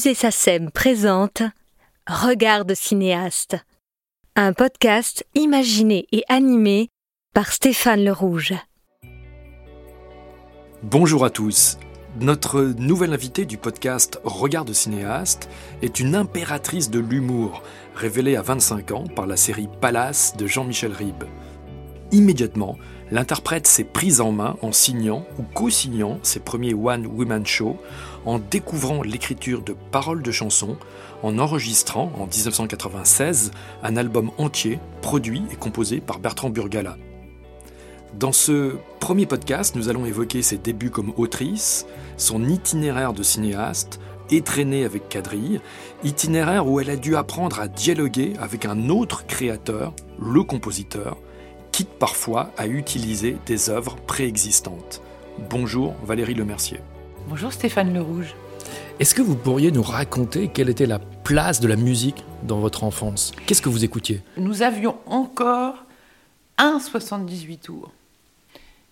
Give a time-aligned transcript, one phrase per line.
[0.00, 1.42] musée SACEM présente
[2.06, 3.58] Regarde cinéaste,
[4.34, 6.88] un podcast imaginé et animé
[7.34, 8.54] par Stéphane Le Rouge.
[10.82, 11.76] Bonjour à tous.
[12.18, 15.50] Notre nouvelle invitée du podcast Regarde cinéaste
[15.82, 17.62] est une impératrice de l'humour,
[17.94, 21.24] révélée à 25 ans par la série Palace de Jean-Michel Ribes.
[22.10, 22.78] Immédiatement,
[23.10, 27.76] l'interprète s'est prise en main en signant ou co-signant ses premiers One Woman Show,
[28.26, 30.76] en découvrant l'écriture de paroles de chansons,
[31.22, 33.50] en enregistrant en 1996
[33.82, 36.96] un album entier produit et composé par Bertrand Burgala.
[38.18, 44.00] Dans ce premier podcast, nous allons évoquer ses débuts comme autrice, son itinéraire de cinéaste,
[44.30, 45.60] étraîné avec quadrille,
[46.04, 51.18] itinéraire où elle a dû apprendre à dialoguer avec un autre créateur, le compositeur,
[51.70, 55.02] quitte parfois à utiliser des œuvres préexistantes.
[55.48, 56.80] Bonjour Valérie Lemercier.
[57.30, 58.34] Bonjour Stéphane Le Rouge.
[58.98, 62.82] Est-ce que vous pourriez nous raconter quelle était la place de la musique dans votre
[62.82, 63.30] enfance?
[63.46, 64.20] Qu'est-ce que vous écoutiez?
[64.36, 65.76] Nous avions encore
[66.58, 67.92] un 78 tours,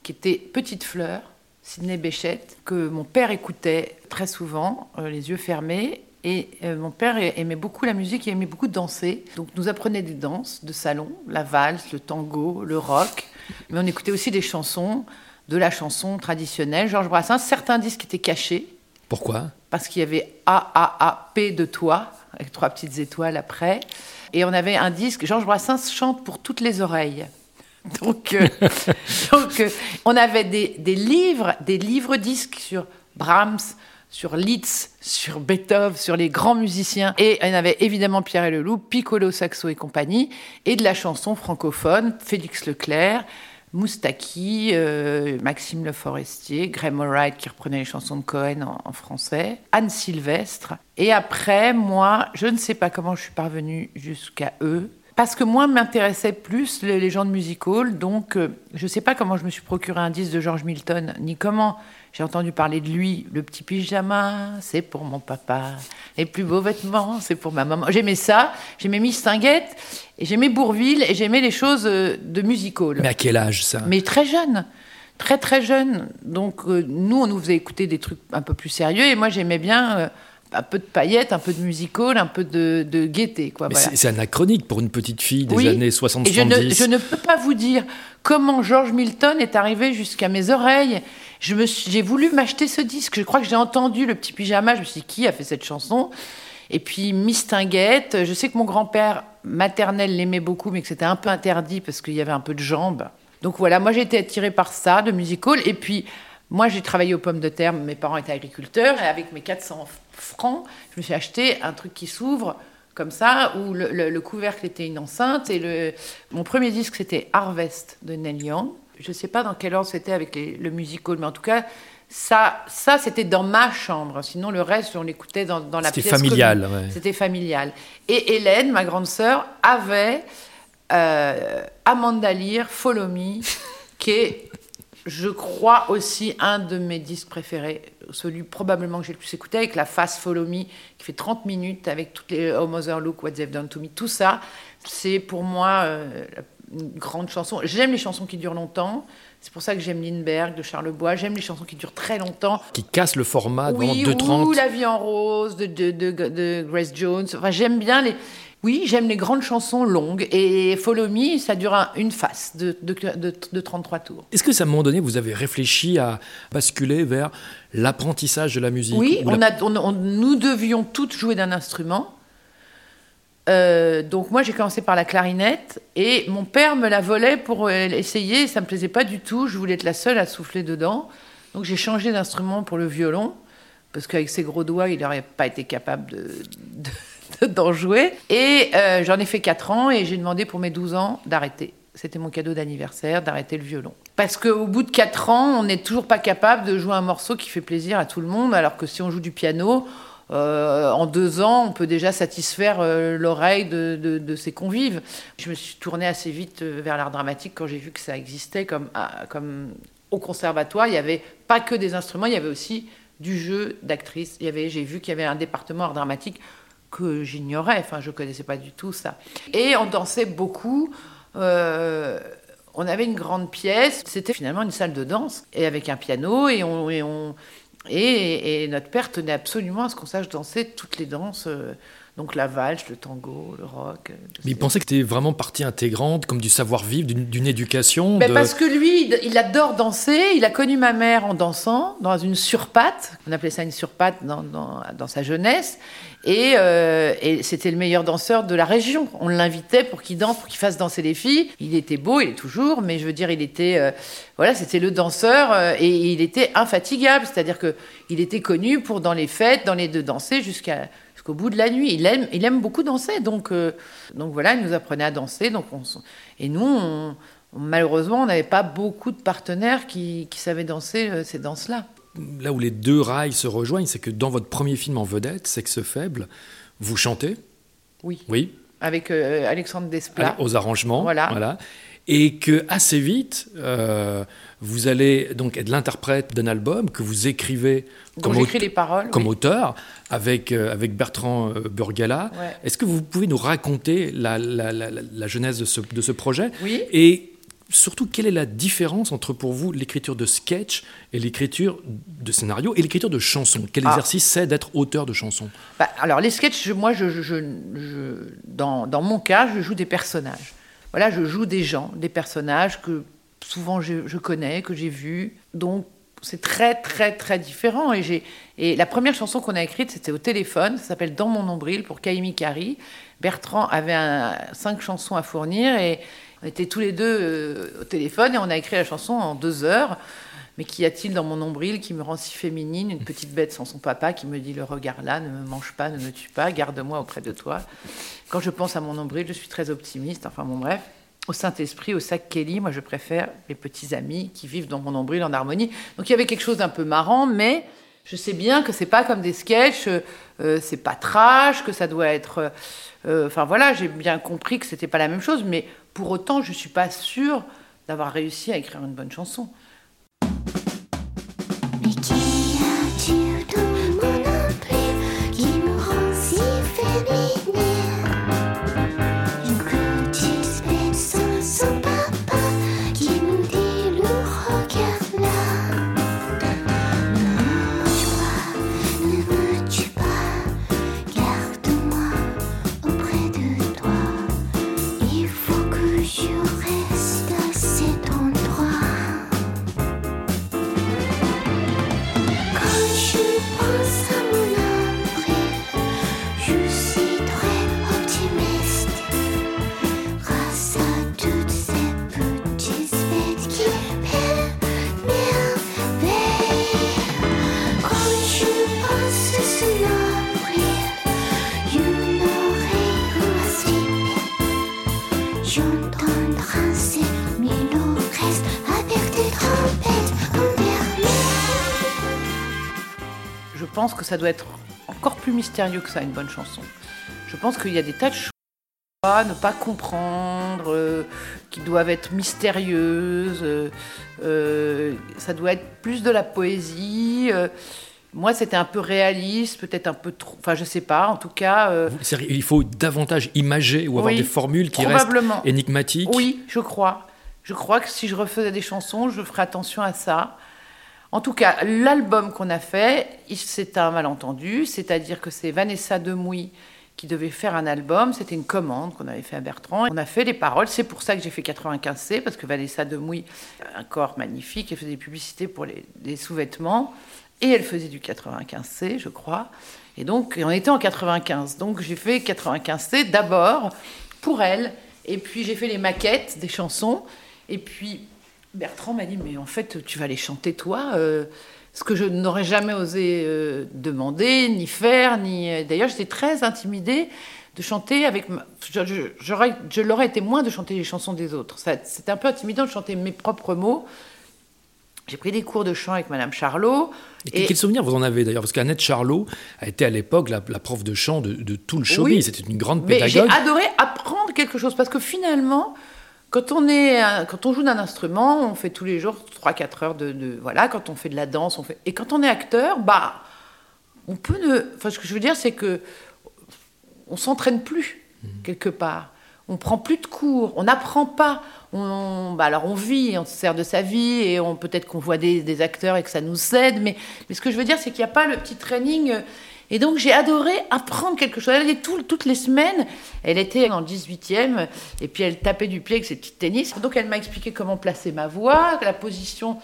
[0.04, 1.22] qui était Petite Fleur,
[1.64, 6.02] Sidney Béchette, que mon père écoutait très souvent, euh, les yeux fermés.
[6.22, 9.24] Et euh, mon père aimait beaucoup la musique, il aimait beaucoup danser.
[9.34, 13.26] Donc nous apprenait des danses de salon, la valse, le tango, le rock.
[13.70, 15.04] Mais on écoutait aussi des chansons
[15.48, 16.88] de la chanson traditionnelle.
[16.88, 18.66] Georges Brassens, certains disques étaient cachés.
[19.08, 19.50] Pourquoi?
[19.70, 23.80] Parce qu'il y avait A, A, A, P de toi, avec trois petites étoiles après.
[24.32, 27.26] Et on avait un disque, Georges Brassens chante pour toutes les oreilles.
[28.02, 28.46] Donc, euh,
[29.32, 29.70] donc euh,
[30.04, 33.60] on avait des, des, livres, des livres disques sur Brahms,
[34.10, 37.14] sur Liszt, sur Beethoven, sur les grands musiciens.
[37.18, 40.28] Et on avait évidemment Pierre et Leloup, Piccolo Saxo et compagnie,
[40.66, 43.24] et de la chanson francophone, Félix Leclerc,
[43.72, 49.58] Moustaki, euh, Maxime Le Forestier, Graham Wright qui reprenait les chansons de Cohen en, français,
[49.72, 50.74] Anne Sylvestre.
[50.96, 54.90] Et après, moi, je ne sais pas comment je suis parvenue jusqu'à eux.
[55.16, 59.00] Parce que moi m'intéressait plus les, gens de music hall, donc euh, je ne sais
[59.00, 61.76] pas comment je me suis procuré un disque de George Milton, ni comment
[62.18, 65.76] j'ai entendu parler de lui, le petit pyjama, c'est pour mon papa.
[66.16, 67.86] Les plus beaux vêtements, c'est pour ma maman.
[67.90, 69.76] J'aimais ça, j'aimais Miss Tinguette,
[70.18, 72.98] et j'aimais Bourville, et j'aimais les choses euh, de musical.
[73.02, 73.82] Mais à quel âge ça?
[73.86, 74.66] Mais très jeune,
[75.16, 76.08] très très jeune.
[76.22, 79.28] Donc euh, nous, on nous faisait écouter des trucs un peu plus sérieux, et moi
[79.28, 79.98] j'aimais bien...
[79.98, 80.08] Euh,
[80.52, 83.50] un peu de paillettes, un peu de musical, un peu de, de gaieté.
[83.50, 86.32] Quoi, C'est anachronique pour une petite fille des années 60-70.
[86.32, 87.84] Je ne, je ne peux pas vous dire
[88.22, 91.02] comment George Milton est arrivé jusqu'à mes oreilles
[91.40, 93.16] j'ai voulu m'acheter ce disque.
[93.16, 94.74] Je crois que j'ai entendu le petit pyjama.
[94.74, 96.10] Je me suis dit, qui a fait cette chanson?
[96.70, 98.24] Et puis Miss Tinguette.
[98.24, 102.02] Je sais que mon grand-père maternel l'aimait beaucoup, mais que c'était un peu interdit parce
[102.02, 103.08] qu'il y avait un peu de jambes.
[103.42, 105.60] Donc voilà, moi j'ai été attirée par ça, de musical.
[105.64, 106.04] Et puis
[106.50, 107.72] moi j'ai travaillé aux pommes de terre.
[107.72, 109.00] Mes parents étaient agriculteurs.
[109.00, 109.86] Et avec mes 400
[110.20, 112.56] francs, je me suis acheté un truc qui s'ouvre
[112.94, 115.50] comme ça, où le, couvercle était une enceinte.
[115.50, 115.92] Et le,
[116.32, 118.70] mon premier disque, c'était Harvest de Neil Young
[119.00, 121.64] je ne sais pas dans quel ordre c'était avec le musical, mais en tout cas,
[122.08, 124.22] ça, ça c'était dans ma chambre.
[124.22, 126.04] Sinon, le reste, on l'écoutait dans, dans la pièce.
[126.04, 126.68] C'était familial.
[126.90, 127.72] C'était familial.
[128.08, 130.24] Et Hélène, ma grande sœur, avait
[130.92, 133.40] euh, Amanda Lear, Follow Me,
[133.98, 134.50] qui est,
[135.06, 137.82] je crois, aussi un de mes disques préférés.
[138.10, 141.44] Celui probablement que j'ai le plus écouté, avec la face Follow Me, qui fait 30
[141.44, 143.88] minutes, avec toutes les Oh Mother Look, What They've Done to Me.
[143.88, 144.40] Tout ça,
[144.84, 146.24] c'est pour moi euh,
[146.72, 147.60] une grande chanson.
[147.64, 149.06] J'aime les chansons qui durent longtemps.
[149.40, 151.16] C'est pour ça que j'aime Lindbergh de Charlebois.
[151.16, 152.60] J'aime les chansons qui durent très longtemps.
[152.72, 154.44] Qui cassent le format dans oui, 2.30.
[154.44, 157.26] Ou La vie en rose de, de, de, Grace Jones.
[157.34, 158.14] Enfin, j'aime bien les.
[158.64, 160.26] Oui, j'aime les grandes chansons longues.
[160.32, 164.24] Et Follow Me, ça dure une face de, de 33 tours.
[164.32, 166.18] Est-ce que, à un moment donné, vous avez réfléchi à
[166.50, 167.30] basculer vers
[167.72, 172.14] l'apprentissage de la musique Oui, on a, on, nous devions toutes jouer d'un instrument.
[173.48, 177.70] Euh, donc moi j'ai commencé par la clarinette et mon père me la volait pour
[177.70, 181.08] essayer, ça me plaisait pas du tout, je voulais être la seule à souffler dedans.
[181.54, 183.32] Donc j'ai changé d'instrument pour le violon
[183.94, 186.90] parce qu'avec ses gros doigts il n'aurait pas été capable de,
[187.46, 188.12] d'en jouer.
[188.30, 191.74] Et euh, j'en ai fait 4 ans et j'ai demandé pour mes 12 ans d'arrêter.
[191.94, 193.92] C'était mon cadeau d'anniversaire, d'arrêter le violon.
[194.14, 197.36] Parce qu'au bout de 4 ans, on n'est toujours pas capable de jouer un morceau
[197.36, 199.86] qui fait plaisir à tout le monde, alors que si on joue du piano,
[200.30, 205.00] euh, en deux ans, on peut déjà satisfaire euh, l'oreille de, ses convives.
[205.38, 208.66] Je me suis tournée assez vite vers l'art dramatique quand j'ai vu que ça existait
[208.66, 209.70] comme, ah, comme
[210.10, 210.86] au conservatoire.
[210.86, 212.88] Il n'y avait pas que des instruments, il y avait aussi
[213.20, 214.36] du jeu d'actrice.
[214.40, 216.40] Il y avait, j'ai vu qu'il y avait un département art dramatique
[216.90, 217.78] que j'ignorais.
[217.78, 219.18] Enfin, je connaissais pas du tout ça.
[219.52, 220.94] Et on dansait beaucoup.
[221.34, 221.38] on
[222.86, 224.02] avait une grande pièce.
[224.06, 227.34] C'était finalement une salle de danse et avec un piano et on
[227.88, 231.46] Et, et notre père tenait absolument à ce qu'on sache danser toutes les danses.
[231.46, 231.74] euh,
[232.18, 234.10] donc la valse, le tango, le rock.
[234.10, 238.18] euh, Mais il pensait que c'était vraiment partie intégrante, comme du savoir-vivre, d'une éducation.
[238.18, 240.32] Ben, de- Parce que lui, il- il adore danser.
[240.34, 243.12] Il a connu ma mère en dansant dans une surpatte.
[243.28, 245.78] On appelait ça une surpatte dans, dans, dans sa jeunesse.
[246.24, 249.06] Et, euh, et c'était le meilleur danseur de la région.
[249.20, 251.48] On l'invitait pour qu'il danse, pour qu'il fasse danser les filles.
[251.60, 253.92] Il était beau, il est toujours, mais je veux dire, il était, euh,
[254.36, 257.24] voilà, c'était le danseur euh, et il était infatigable.
[257.32, 257.76] C'est-à-dire que
[258.10, 260.88] il était connu pour dans les fêtes, dans les deux danser jusqu'à
[261.28, 261.94] jusqu'au bout de la nuit.
[261.94, 263.72] Il aime, il aime beaucoup danser, donc, euh,
[264.14, 265.50] donc voilà, il nous apprenait à danser.
[265.50, 265.82] Donc on,
[266.38, 267.16] et nous, on-
[267.54, 271.86] malheureusement, on n'avait pas beaucoup de partenaires qui, qui savaient danser euh, ces danses-là.
[272.40, 275.46] Là où les deux rails se rejoignent, c'est que dans votre premier film en vedette,
[275.46, 276.28] Sexe faible,
[276.80, 277.36] vous chantez,
[278.02, 278.22] Oui.
[278.28, 280.34] oui, Avec euh, Alexandre Desplat.
[280.38, 281.58] aux arrangements, Voilà.
[282.08, 284.24] Et que assez vite, euh,
[284.60, 287.84] vous allez donc être l'interprète d'un album que vous écrivez
[288.22, 289.10] comme, j'écris aute- les paroles.
[289.10, 289.28] comme oui.
[289.30, 289.74] auteur
[290.10, 292.30] avec, euh, avec Bertrand euh, Burgala.
[292.38, 292.56] Ouais.
[292.64, 296.50] Est-ce que vous pouvez nous raconter la, la- la- genèse de ce, de ce projet
[296.62, 296.82] Oui.
[296.92, 297.32] Et
[297.70, 302.72] surtout, quelle est la différence entre pour vous l'écriture de sketch et l'écriture de scénario
[302.74, 303.90] et l'écriture de chansons Quel Ah.
[303.90, 308.86] exercice c'est d'être auteur de chansons Bah, alors, les sketchs, moi, je- je- je- dans,
[308.86, 310.54] dans mon cas, je joue des personnages.
[311.10, 313.04] Je joue des gens, des personnages que
[313.44, 315.36] souvent je, connais, que j'ai vus.
[315.54, 315.86] Donc,
[316.20, 317.92] c'est très, très, très différent.
[317.92, 318.22] Et,
[318.58, 320.76] et la première chanson qu'on a écrite, c'était au téléphone.
[320.76, 322.78] Ça s'appelle Dans mon nombril pour Kaimi Kari.
[323.20, 323.96] Bertrand avait
[324.52, 326.00] cinq chansons à fournir et
[326.42, 329.34] on était tous les deux euh, au téléphone et on a écrit la chanson en
[329.34, 329.98] deux heures.
[330.58, 332.90] Mais qu'y a-t-il dans mon nombril qui me rend si féminine?
[332.90, 335.72] Une petite bête sans son papa qui me dit le regard là, ne me mange
[335.76, 337.60] pas, ne me tue pas, garde-moi auprès de toi.
[338.28, 340.26] Quand je pense à mon nombril, je suis très optimiste.
[340.26, 340.80] Enfin bon, bref.
[341.28, 344.90] Au Saint-Esprit, au sac Kelly, moi je préfère les petits amis qui vivent dans mon
[344.90, 345.70] nombril en harmonie.
[345.96, 347.64] Donc il y avait quelque chose d'un peu marrant, mais
[348.04, 349.88] je sais bien que c'est pas comme des sketchs,
[350.40, 352.50] euh, c'est pas trash, que ça doit être.
[353.04, 356.42] euh, Enfin voilà, j'ai bien compris que c'était pas la même chose, mais pour autant,
[356.42, 357.44] je suis pas sûre
[357.86, 359.50] d'avoir réussi à écrire une bonne chanson.
[424.08, 424.46] Ça doit être
[424.88, 426.62] encore plus mystérieux que ça, une bonne chanson.
[427.28, 428.30] Je pense qu'il y a des tas de choses
[429.02, 431.06] à ne pas comprendre, euh,
[431.50, 433.42] qui doivent être mystérieuses.
[433.42, 433.68] euh,
[434.24, 437.30] euh, ça doit être plus de la poésie.
[438.14, 440.36] moi, c'était un peu réaliste, peut-être un peu trop.
[440.40, 441.08] Enfin, je sais pas.
[441.08, 441.70] En tout cas,
[442.28, 445.06] Il faut davantage imager ou avoir Oui, des formules qui restent
[445.44, 446.08] énigmatiques.
[446.14, 447.06] Oui, je crois.
[447.42, 450.38] Je crois que si je refaisais des chansons, je ferais attention à ça.
[451.10, 456.50] En tout cas, l'album qu'on a fait, c'est un malentendu, c'est-à-dire que c'est Vanessa Demouy
[456.98, 458.12] qui devait faire un album.
[458.12, 459.86] C'était une commande qu'on avait fait à Bertrand.
[459.90, 460.68] On a fait les paroles.
[460.68, 463.24] C'est pour ça que j'ai fait 95C, parce que Vanessa Demouy,
[463.74, 466.92] un corps magnifique, elle faisait des publicités pour les, les sous-vêtements.
[467.40, 469.48] Et elle faisait du 95C, je crois.
[469.96, 471.56] Et donc, on était en 95.
[471.56, 473.70] Donc, j'ai fait 95C d'abord
[474.20, 474.72] pour elle.
[475.06, 477.04] Et puis, j'ai fait les maquettes des chansons.
[477.48, 478.08] Et puis,
[478.54, 481.24] Bertrand m'a dit, mais en fait, tu vas les chanter toi euh,
[481.74, 485.50] Ce que je n'aurais jamais osé euh, demander, ni faire, ni...
[485.50, 487.08] euh, D'ailleurs, j'étais très intimidée
[487.56, 488.28] de chanter avec...
[488.28, 491.56] ma- Je, je, j'aurais- je l'aurais été moins de chanter les chansons des autres.
[491.84, 493.84] C'était un peu intimidant de chanter mes propres mots.
[495.06, 496.90] J'ai pris des cours de chant avec Madame Charlot.
[497.32, 498.42] Et quel souvenir vous en avez d'ailleurs?
[498.42, 499.24] Parce qu'Annette Charlot
[499.58, 502.14] a été à l'époque la, la prof de chant de, de tout le showbiz.
[502.16, 502.22] Oui.
[502.22, 503.30] C'était une grande Mais j'ai pédagogue.
[503.42, 505.72] adoré apprendre quelque chose parce que finalement,
[506.30, 509.94] quand on, est, quand on joue d'un instrument, on fait tous les jours 3-4 heures
[509.94, 511.78] de, de- Voilà, quand on fait de la danse, on fait.
[511.86, 513.22] Et quand on est acteur, bah.
[514.10, 514.64] On peut ne.
[514.76, 515.80] Enfin, ce que je veux dire, c'est que.
[517.10, 518.02] On s'entraîne plus,
[518.44, 519.10] quelque part.
[519.48, 521.42] on prend plus de cours, on n'apprend pas.
[521.72, 524.98] On, bah alors on vit, on se sert de sa vie et on peut-être qu'on
[524.98, 526.96] voit des, des acteurs et que ça nous aide, mais,
[527.28, 529.14] mais ce que je veux dire, c'est qu'il n'y a pas le petit training.
[529.70, 531.54] Et donc j'ai adoré apprendre quelque chose.
[531.54, 532.86] Elle allait tout- toutes les semaines,
[533.22, 534.66] elle était en 18e
[535.00, 536.74] et puis elle tapait du pied avec ses petits tennis.
[536.80, 539.58] Donc elle m'a expliqué comment placer ma voix, la position.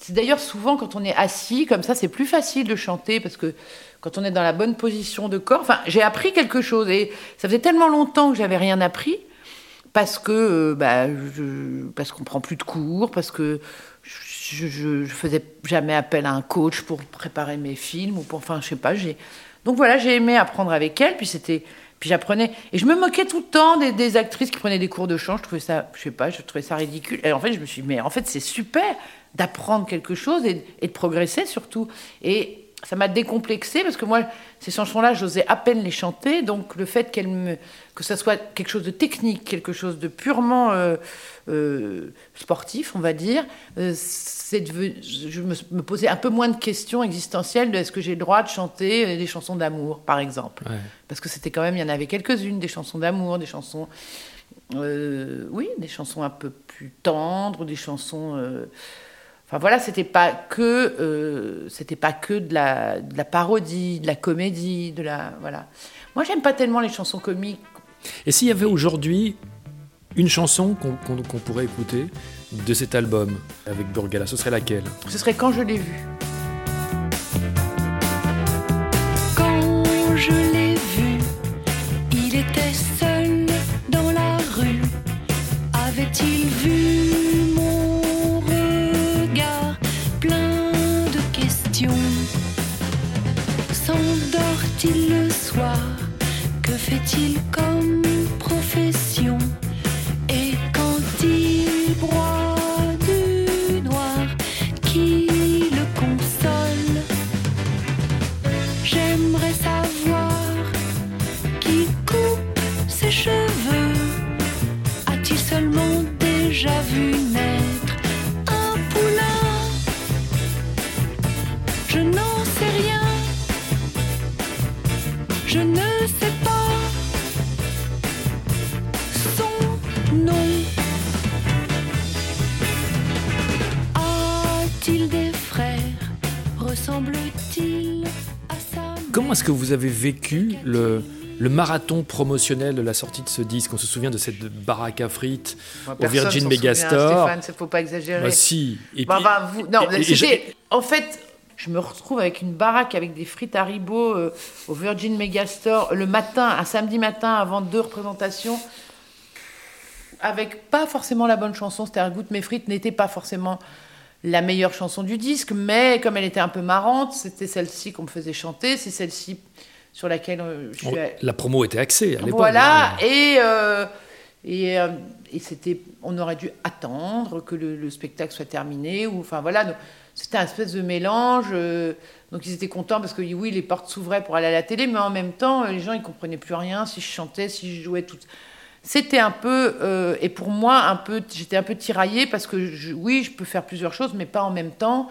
[0.00, 3.36] C'est d'ailleurs souvent quand on est assis comme ça, c'est plus facile de chanter parce
[3.36, 3.54] que
[4.00, 5.60] quand on est dans la bonne position de corps.
[5.62, 9.16] Enfin, j'ai appris quelque chose et ça faisait tellement longtemps que j'avais rien appris
[9.92, 11.06] parce que euh, bah,
[11.94, 13.60] parce qu'on prend plus de cours, parce que
[14.52, 18.68] je, faisais jamais appel à un coach pour préparer mes films ou pour, enfin, je
[18.68, 18.94] sais pas.
[18.94, 19.16] J'ai
[19.64, 21.16] donc voilà, j'ai aimé apprendre avec elle.
[21.16, 21.64] Puis c'était,
[22.00, 24.88] puis j'apprenais et je me moquais tout le temps des, des actrices qui prenaient des
[24.88, 25.36] cours de chant.
[25.38, 27.20] Je trouvais ça, je sais pas, je trouvais ça ridicule.
[27.24, 28.84] Et en fait, je me suis dit, mais en fait, c'est super
[29.34, 31.88] d'apprendre quelque chose et, et de progresser surtout.
[32.22, 34.22] Et ça m'a décomplexé parce que moi,
[34.60, 36.42] ces chansons-là, j'osais à peine les chanter.
[36.42, 37.56] Donc le fait qu'elles me,
[37.94, 40.96] que ça soit quelque chose de technique, quelque chose de purement euh,
[41.48, 43.44] euh, sportif, on va dire,
[43.78, 47.90] euh, c'est devenu- je me, me posais un peu moins de questions existentielles de est-ce
[47.92, 50.64] que j'ai le droit de chanter des chansons d'amour, par exemple.
[50.68, 50.76] Ouais.
[51.08, 53.88] Parce que c'était quand même, il y en avait quelques-unes, des chansons d'amour, des chansons,
[54.74, 58.36] euh, oui, des chansons un peu plus tendres, des chansons.
[59.54, 64.06] Enfin voilà, c'était pas que, euh, c'était pas que de la, de la parodie, de
[64.08, 65.68] la comédie, de la, voilà.
[66.16, 67.60] Moi, j'aime pas tellement les chansons comiques.
[68.26, 69.36] Et s'il y avait aujourd'hui
[70.16, 72.06] une chanson qu'on pourrait écouter
[72.50, 74.82] de cet album avec Burgala, ce serait laquelle?
[75.08, 76.00] Ce serait quand je l'ai vu.
[95.14, 95.78] Le soir
[96.62, 98.02] Que fait-il comme
[98.38, 99.38] profession?
[100.28, 102.33] Et quand il broie
[139.44, 141.02] est-ce que vous avez vécu le,
[141.38, 145.02] le marathon promotionnel de la sortie de ce disque On se souvient de cette baraque
[145.02, 147.24] à frites Moi, au Virgin Megastore.
[147.26, 148.22] Stéphane, il faut pas exagérer.
[148.22, 148.78] Bah si.
[148.96, 151.04] Et Bah, puis- bah, vous- non, et- en fait,
[151.56, 154.32] je me retrouve avec une baraque avec des frites Haribo euh,
[154.66, 158.58] au Virgin Megastore le matin, un samedi matin avant deux représentations,
[160.22, 161.84] avec pas forcément la bonne chanson.
[161.84, 163.58] C'est-à-dire, Goûte mes frites n'était pas forcément
[164.26, 168.04] la meilleure chanson du disque, mais comme elle était un peu marrante, c'était celle-ci qu'on
[168.04, 169.38] me faisait chanter, c'est celle-ci
[169.92, 170.86] sur laquelle euh, je suis.
[170.88, 172.38] on- la promo était axée à l'époque.
[172.38, 173.84] Voilà, et, euh,
[174.44, 174.88] et, euh,
[175.32, 179.76] et c'était, on aurait dû attendre que le, le spectacle soit terminé, ou enfin voilà,
[180.14, 181.46] c'était un espèce de mélange.
[181.52, 181.92] euh,
[182.32, 184.86] donc ils étaient contents parce que oui, les portes s'ouvraient pour aller à la télé,
[184.86, 187.82] mais en même temps, les gens ils comprenaient plus rien si je chantais, si je
[187.82, 188.16] jouais tout.
[188.86, 192.66] C'était un peu, euh, et pour moi, un peu, j'étais un peu tiraillée parce que
[192.66, 195.08] je- oui, je peux faire plusieurs choses, mais pas en même temps.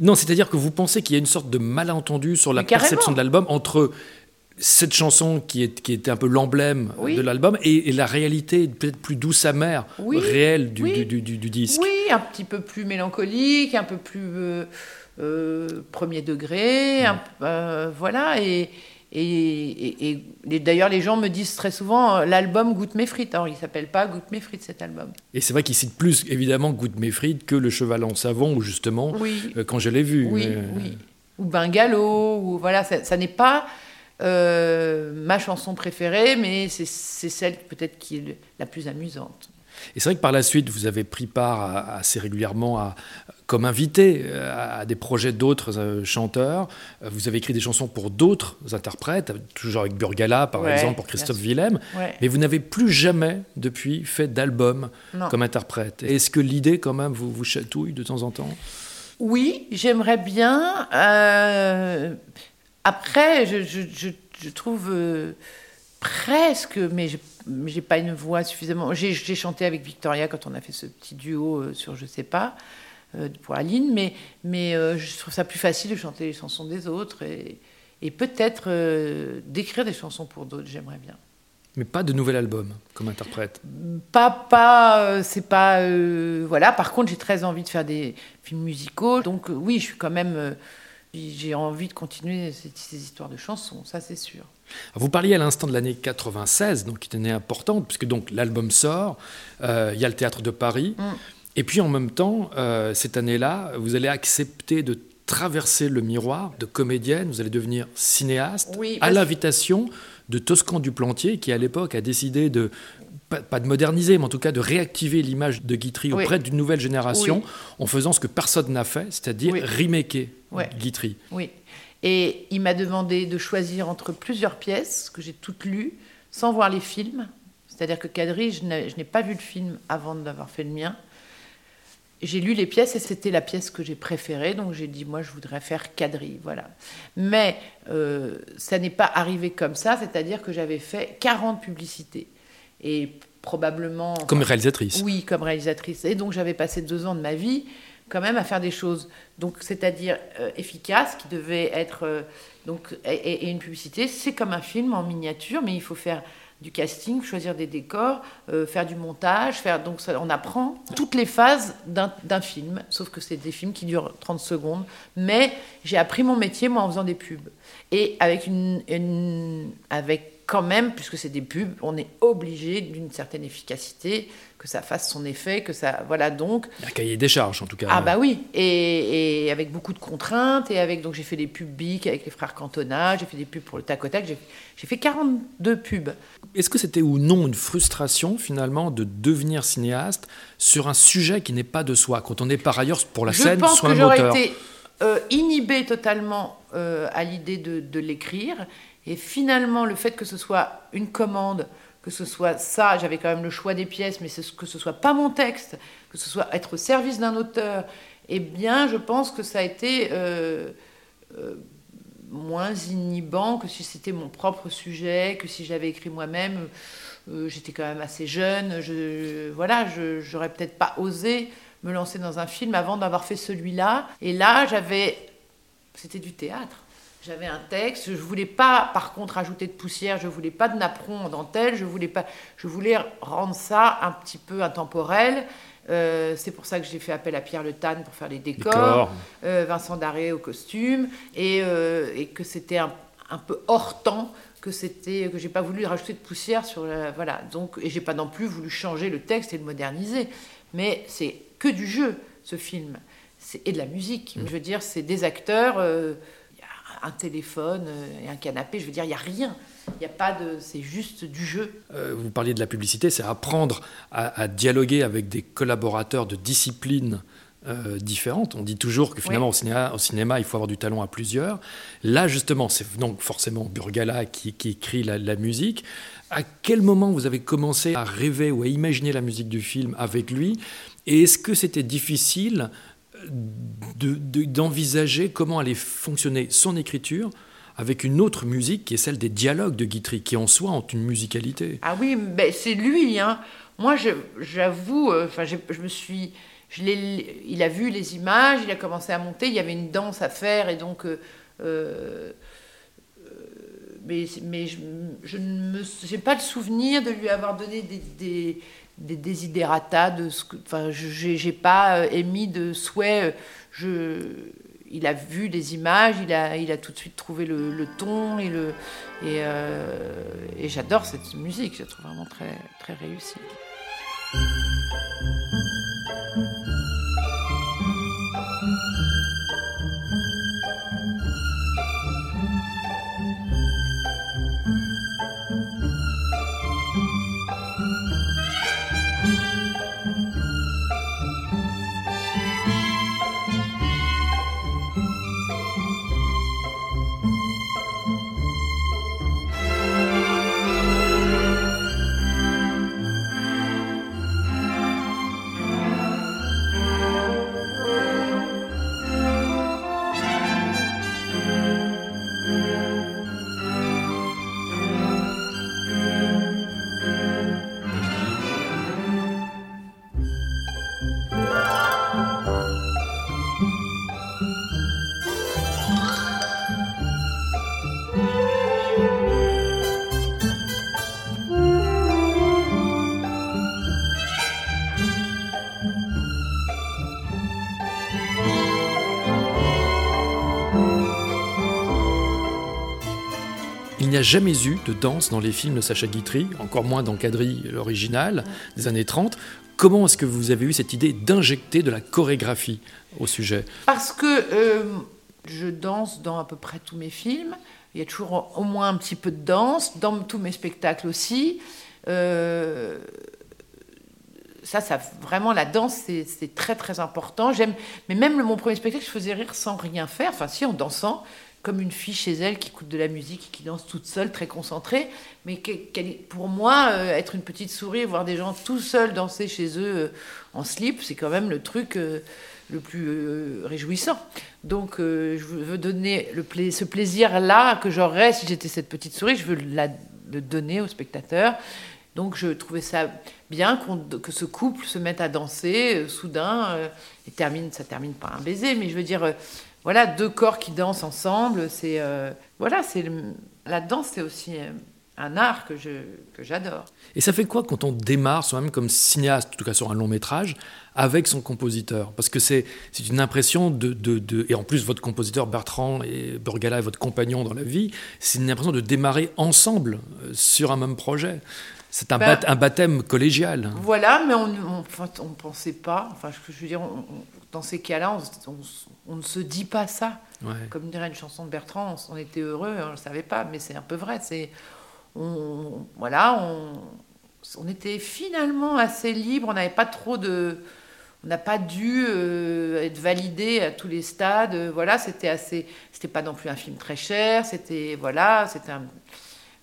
[0.00, 3.12] Non, c'est-à-dire que vous pensez qu'il y a une sorte de malentendu sur la perception
[3.12, 3.92] de l'album entre
[4.60, 7.14] cette chanson qui, est, qui était un peu l'emblème Oui.
[7.14, 10.18] de l'album et, et la réalité peut-être plus douce amère, Oui.
[10.18, 10.92] réelle du, Oui.
[10.92, 11.80] du, du- du- du disque.
[11.80, 14.64] Oui, un petit peu plus mélancolique, un peu plus euh,
[15.20, 18.42] euh, premier degré, un- euh, voilà.
[18.42, 18.68] Et,
[19.12, 23.06] et, et- et- et d'ailleurs, les gens me disent très souvent euh, l'album Goûte mes
[23.06, 23.34] frites.
[23.34, 25.10] Alors, il s'appelle pas Goûte mes frites cet album.
[25.34, 28.54] Et c'est vrai qu'il cite plus évidemment Goûte mes frites que Le Cheval en savon
[28.56, 29.52] ou justement Oui.
[29.56, 30.26] euh, quand je l'ai vu.
[30.30, 30.98] Oui, Mais, oui.
[31.38, 33.66] Ou Bungalow, ou voilà, ça, ça n'est pas
[34.20, 39.48] euh, ma chanson préférée, mais c'est celle peut-être qui est le- la plus amusante.
[39.94, 42.96] Et c'est vrai que par la suite, vous avez pris part assez régulièrement à-
[43.48, 46.68] comme invité euh, à, des projets d'autres euh, chanteurs.
[47.02, 50.96] Euh, Vous avez écrit des chansons pour d'autres interprètes, toujours avec Burgala par Ouais, exemple,
[50.96, 51.38] pour Christophe.
[51.38, 51.80] Willem.
[51.96, 52.14] Ouais.
[52.20, 54.90] Mais vous n'avez plus jamais depuis fait d'album
[55.30, 56.02] comme interprète.
[56.02, 58.50] Est-ce que l'idée quand même vous, vous chatouille de temps en temps?
[59.18, 60.86] Oui, j'aimerais bien.
[60.94, 62.14] euh,
[62.84, 64.10] après, je, je- je-
[64.42, 65.32] je trouve euh,
[66.00, 67.08] presque, mais
[67.66, 68.92] j'ai pas une voix suffisamment.
[68.94, 72.22] J'ai chanté avec Victoria quand on a fait ce petit duo euh, sur Je sais
[72.22, 72.54] pas
[73.42, 76.86] pour Aline, mais, mais euh, je trouve ça plus facile de chanter les chansons des
[76.88, 77.58] autres et,
[78.02, 80.66] et peut-être euh, d'écrire des chansons pour d'autres.
[80.66, 81.16] J'aimerais bien.
[81.76, 83.60] Mais pas de nouvel album comme interprète.
[84.10, 86.72] Pas, pas, euh, c'est pas, euh, voilà.
[86.72, 89.22] Par contre, j'ai très envie de faire des films musicaux.
[89.22, 90.50] Donc euh, oui, je suis quand même, euh,
[91.14, 94.44] j'ai envie de continuer ces, ces histoires de chansons, ça c'est sûr.
[94.94, 98.30] Vous parliez à l'instant de l'année 96, donc qui est une année importante, puisque donc
[98.30, 99.16] l'album sort,
[99.62, 101.02] euh, il y a le théâtre de Paris, Mm.
[101.56, 106.52] Et puis en même temps, euh, cette année-là, vous allez accepter de traverser le miroir
[106.58, 109.90] de comédienne, vous allez devenir cinéaste, Oui, à l'invitation
[110.28, 112.70] de Toscan Duplantier, qui à l'époque a décidé de
[113.28, 116.22] pas, pas de moderniser, mais en tout cas de réactiver l'image de Guitry Oui.
[116.22, 117.50] auprès d'une nouvelle génération, Oui.
[117.78, 120.28] en faisant ce que personne n'a fait, c'est-à-dire remaker.
[120.78, 121.16] Guitry.
[121.30, 121.50] Oui.
[122.02, 125.94] Et il m'a demandé de choisir entre plusieurs pièces que j'ai toutes lues
[126.30, 127.28] sans voir les films.
[127.66, 130.96] C'est-à-dire que n'ai je n'ai pas vu le film avant d'avoir fait le mien.
[132.20, 135.22] J'ai lu les pièces et c'était la pièce que j'ai préférée, donc j'ai dit moi
[135.22, 136.68] je voudrais faire Kadri, voilà.
[137.16, 137.56] Mais
[137.90, 142.26] euh, ça n'est pas arrivé comme ça, c'est-à-dire que j'avais fait 40 publicités
[142.82, 145.00] et probablement Comme réalisatrice.
[145.04, 146.04] oui, comme réalisatrice.
[146.04, 147.66] Et donc j'avais passé deux ans de ma vie
[148.08, 149.08] quand même à faire des choses,
[149.38, 152.22] donc c'est-à-dire euh, efficaces, qui devaient être euh,
[152.66, 156.22] donc et une publicité, c'est comme un film en miniature, mais il faut faire
[156.60, 161.14] du casting, choisir des décors, euh, faire du montage, faire donc ça, on apprend toutes
[161.14, 164.84] les phases d'un film, sauf que c'est des films qui durent 30 secondes.
[165.16, 165.52] Mais
[165.84, 167.48] j'ai appris mon métier moi en faisant des pubs
[167.92, 173.10] et avec une, une- avec quand même, puisque c'est des pubs, on est obligé d'une
[173.10, 176.02] certaine efficacité, que ça fasse son effet, que ça.
[176.08, 176.66] Voilà donc.
[176.86, 177.86] Un cahier des charges, en tout cas.
[177.90, 181.02] Ah bah oui, et, et avec beaucoup de contraintes, et avec.
[181.02, 183.76] Donc j'ai fait des pubs BIC avec les frères Cantona, j'ai fait des pubs pour
[183.76, 186.14] le tac au tac, j'ai fait 42 pubs.
[186.54, 191.52] Est-ce que c'était ou non une frustration finalement de devenir cinéaste sur un sujet qui
[191.52, 193.90] n'est pas de soi, quand on est par ailleurs pour la Je scène pense soit
[193.90, 194.54] que un j'aurais été
[195.02, 198.66] euh, inhibée totalement euh, à l'idée de, de l'écrire.
[199.08, 201.66] Et finalement, le fait que ce soit une commande,
[202.02, 204.92] que ce soit ça, j'avais quand même le choix des pièces, mais que ce soit
[204.92, 205.78] pas mon texte,
[206.10, 207.84] que ce soit être au service d'un auteur,
[208.28, 210.72] eh bien, je pense que ça a été euh,
[211.38, 211.54] euh,
[212.30, 216.68] moins inhibant que si c'était mon propre sujet, que si j'avais écrit moi-même.
[217.30, 218.82] Euh, J'étais quand même assez jeune.
[218.82, 221.50] Je, voilà, je j'aurais peut-être pas osé
[221.82, 224.06] me lancer dans un film avant d'avoir fait celui-là.
[224.20, 225.16] Et là, j'avais,
[225.94, 226.84] c'était du théâtre.
[227.26, 228.10] J'avais un texte.
[228.10, 230.18] Je voulais pas, par contre, ajouter de poussière.
[230.18, 231.76] Je voulais pas de napperon en dentelle.
[231.76, 232.24] Je voulais pas.
[232.56, 235.44] Je voulais rendre ça un petit peu intemporel.
[235.90, 238.38] Euh, c'est pour ça que j'ai fait appel à Pierre Le Tan pour faire les
[238.38, 239.10] décors,
[239.44, 242.92] euh, Vincent Daré au costume, et, euh, et que c'était un,
[243.30, 247.10] un peu hors temps, que c'était que j'ai pas voulu rajouter de poussière sur la,
[247.12, 247.40] voilà.
[247.52, 250.28] Donc et j'ai pas non plus voulu changer le texte et le moderniser.
[250.74, 252.98] Mais c'est que du jeu ce film,
[253.38, 254.36] c'est et de la musique.
[254.36, 255.76] Je veux dire, c'est des acteurs.
[257.02, 258.80] Un téléphone euh, et un canapé.
[258.80, 259.56] Je veux dire, il y a rien.
[260.00, 260.58] Il y a pas de.
[260.60, 261.72] C'est juste du jeu.
[261.94, 263.80] Euh, vous parliez de la publicité, c'est apprendre
[264.10, 267.22] à, à dialoguer avec des collaborateurs de disciplines
[267.66, 268.54] euh, différentes.
[268.54, 269.50] On dit toujours que finalement Oui.
[269.50, 271.58] au, cinéma, au cinéma, il faut avoir du talent à plusieurs.
[272.02, 275.84] Là, justement, c'est donc forcément Burgala qui, qui écrit la, la musique.
[276.30, 279.96] À quel moment vous avez commencé à rêver ou à imaginer la musique du film
[279.98, 280.58] avec lui?
[281.06, 282.70] Et est-ce que c'était difficile
[283.98, 287.30] de- de- d'envisager comment allait fonctionner son écriture
[287.76, 290.80] avec une autre musique qui est celle des dialogues de Guitry, qui en soi ont
[290.92, 293.18] une musicalité Ah oui, ben c'est lui.
[293.20, 293.38] Hein.
[293.78, 293.94] Moi,
[294.40, 296.32] j'avoue, euh, enfin, je me suis,
[296.76, 299.46] il a vu les images, il a commencé à monter.
[299.46, 301.20] Il y avait une danse à faire et donc, euh,
[301.60, 302.32] euh,
[304.08, 304.78] mais, je,
[306.04, 308.60] j'ai pas le souvenir de lui avoir donné des, des,
[308.96, 313.24] des desiderata de ce que, enfin, j'ai pas euh, émis de souhait.
[313.24, 313.32] euh,
[313.70, 314.20] Je,
[314.90, 318.38] il a vu des images, il a, il a tout de suite trouvé le, ton
[318.38, 318.68] et le,
[319.22, 320.24] et, euh,
[320.56, 323.34] et j'adore cette musique, je trouve vraiment très, très réussie.
[394.22, 398.44] Jamais eu de danse dans les films de Sacha Guitry, encore moins dans Quadrille, l'original,
[398.76, 399.36] des années 30.
[399.76, 402.80] Comment est-ce que vous avez eu cette idée d'injecter de la chorégraphie
[403.20, 403.64] au sujet?
[403.86, 404.82] Parce que euh,
[405.46, 407.54] je danse dans à peu près tous mes films.
[407.94, 411.06] Il y a toujours au moins un petit peu de danse, dans tous mes spectacles
[411.06, 411.60] aussi.
[412.08, 412.98] Euh,
[414.62, 417.52] ça, ça, vraiment, la danse, c'est très, très important.
[417.52, 417.72] J'aime,
[418.08, 420.30] mais même le- mon premier spectacle, je faisais rire sans rien faire.
[420.30, 421.22] Enfin, si, en dansant,
[421.62, 424.30] comme une fille chez elle qui écoute de la musique et qui danse toute seule,
[424.30, 425.08] très concentrée.
[425.44, 425.60] Mais
[426.28, 429.96] pour moi, euh, être une petite souris, voir des gens tout seuls danser chez eux
[429.96, 430.08] euh,
[430.54, 432.20] en slip, c'est quand même le truc euh,
[432.70, 434.18] le plus réjouissant.
[434.62, 436.28] Donc, je veux donner
[436.70, 441.54] ce plaisir-là que j'aurais si j'étais cette petite souris, je veux le donner aux spectateurs.
[442.18, 443.08] Donc, je trouvais ça
[443.48, 443.80] bien
[444.22, 446.88] que ce couple se mette à danser soudain euh,
[447.28, 449.34] et termine, ça termine par un baiser, mais je veux dire,
[449.88, 453.04] voilà, deux corps qui dansent ensemble, c'est euh, voilà, c'est
[453.64, 454.70] la danse, c'est aussi euh,
[455.16, 455.90] un art que je
[456.34, 456.84] que j'adore.
[457.16, 459.94] Et ça fait quoi quand on démarre soi-même comme cinéaste, en tout cas sur un
[459.94, 460.56] long métrage,
[460.94, 462.12] avec son compositeur?
[462.12, 466.02] Parce que c'est c'est une impression de, de- de- Et en plus, votre compositeur Bertrand
[466.02, 470.32] et Burgala est votre compagnon dans la vie, c'est une impression de démarrer ensemble euh,
[470.34, 471.40] sur un même projet.
[471.90, 473.72] C'est un, Ben- bat- un baptême collégial.
[473.76, 474.84] Voilà, mais on
[475.20, 476.08] on pensait pas.
[476.12, 478.14] Enfin, je, je veux dire, on- on- dans ces cas-là,
[479.06, 480.18] on, ne se dit pas ça.
[480.44, 480.52] Ouais.
[480.68, 483.58] Comme dirait une chanson de Bertrand, on, était heureux, on ne le savait pas, mais
[483.58, 484.18] c'est un peu vrai.
[484.22, 484.50] C'est,
[485.16, 486.72] on, voilà, on,
[487.56, 489.48] on était finalement assez libre.
[489.48, 490.58] On n'avait pas trop de,
[491.24, 494.54] on n'a pas dû euh, être validé à tous les stades.
[494.54, 497.46] Euh, Voilà, c'était assez, c'était pas non plus un film très cher.
[497.46, 498.82] C'était voilà, c'était un,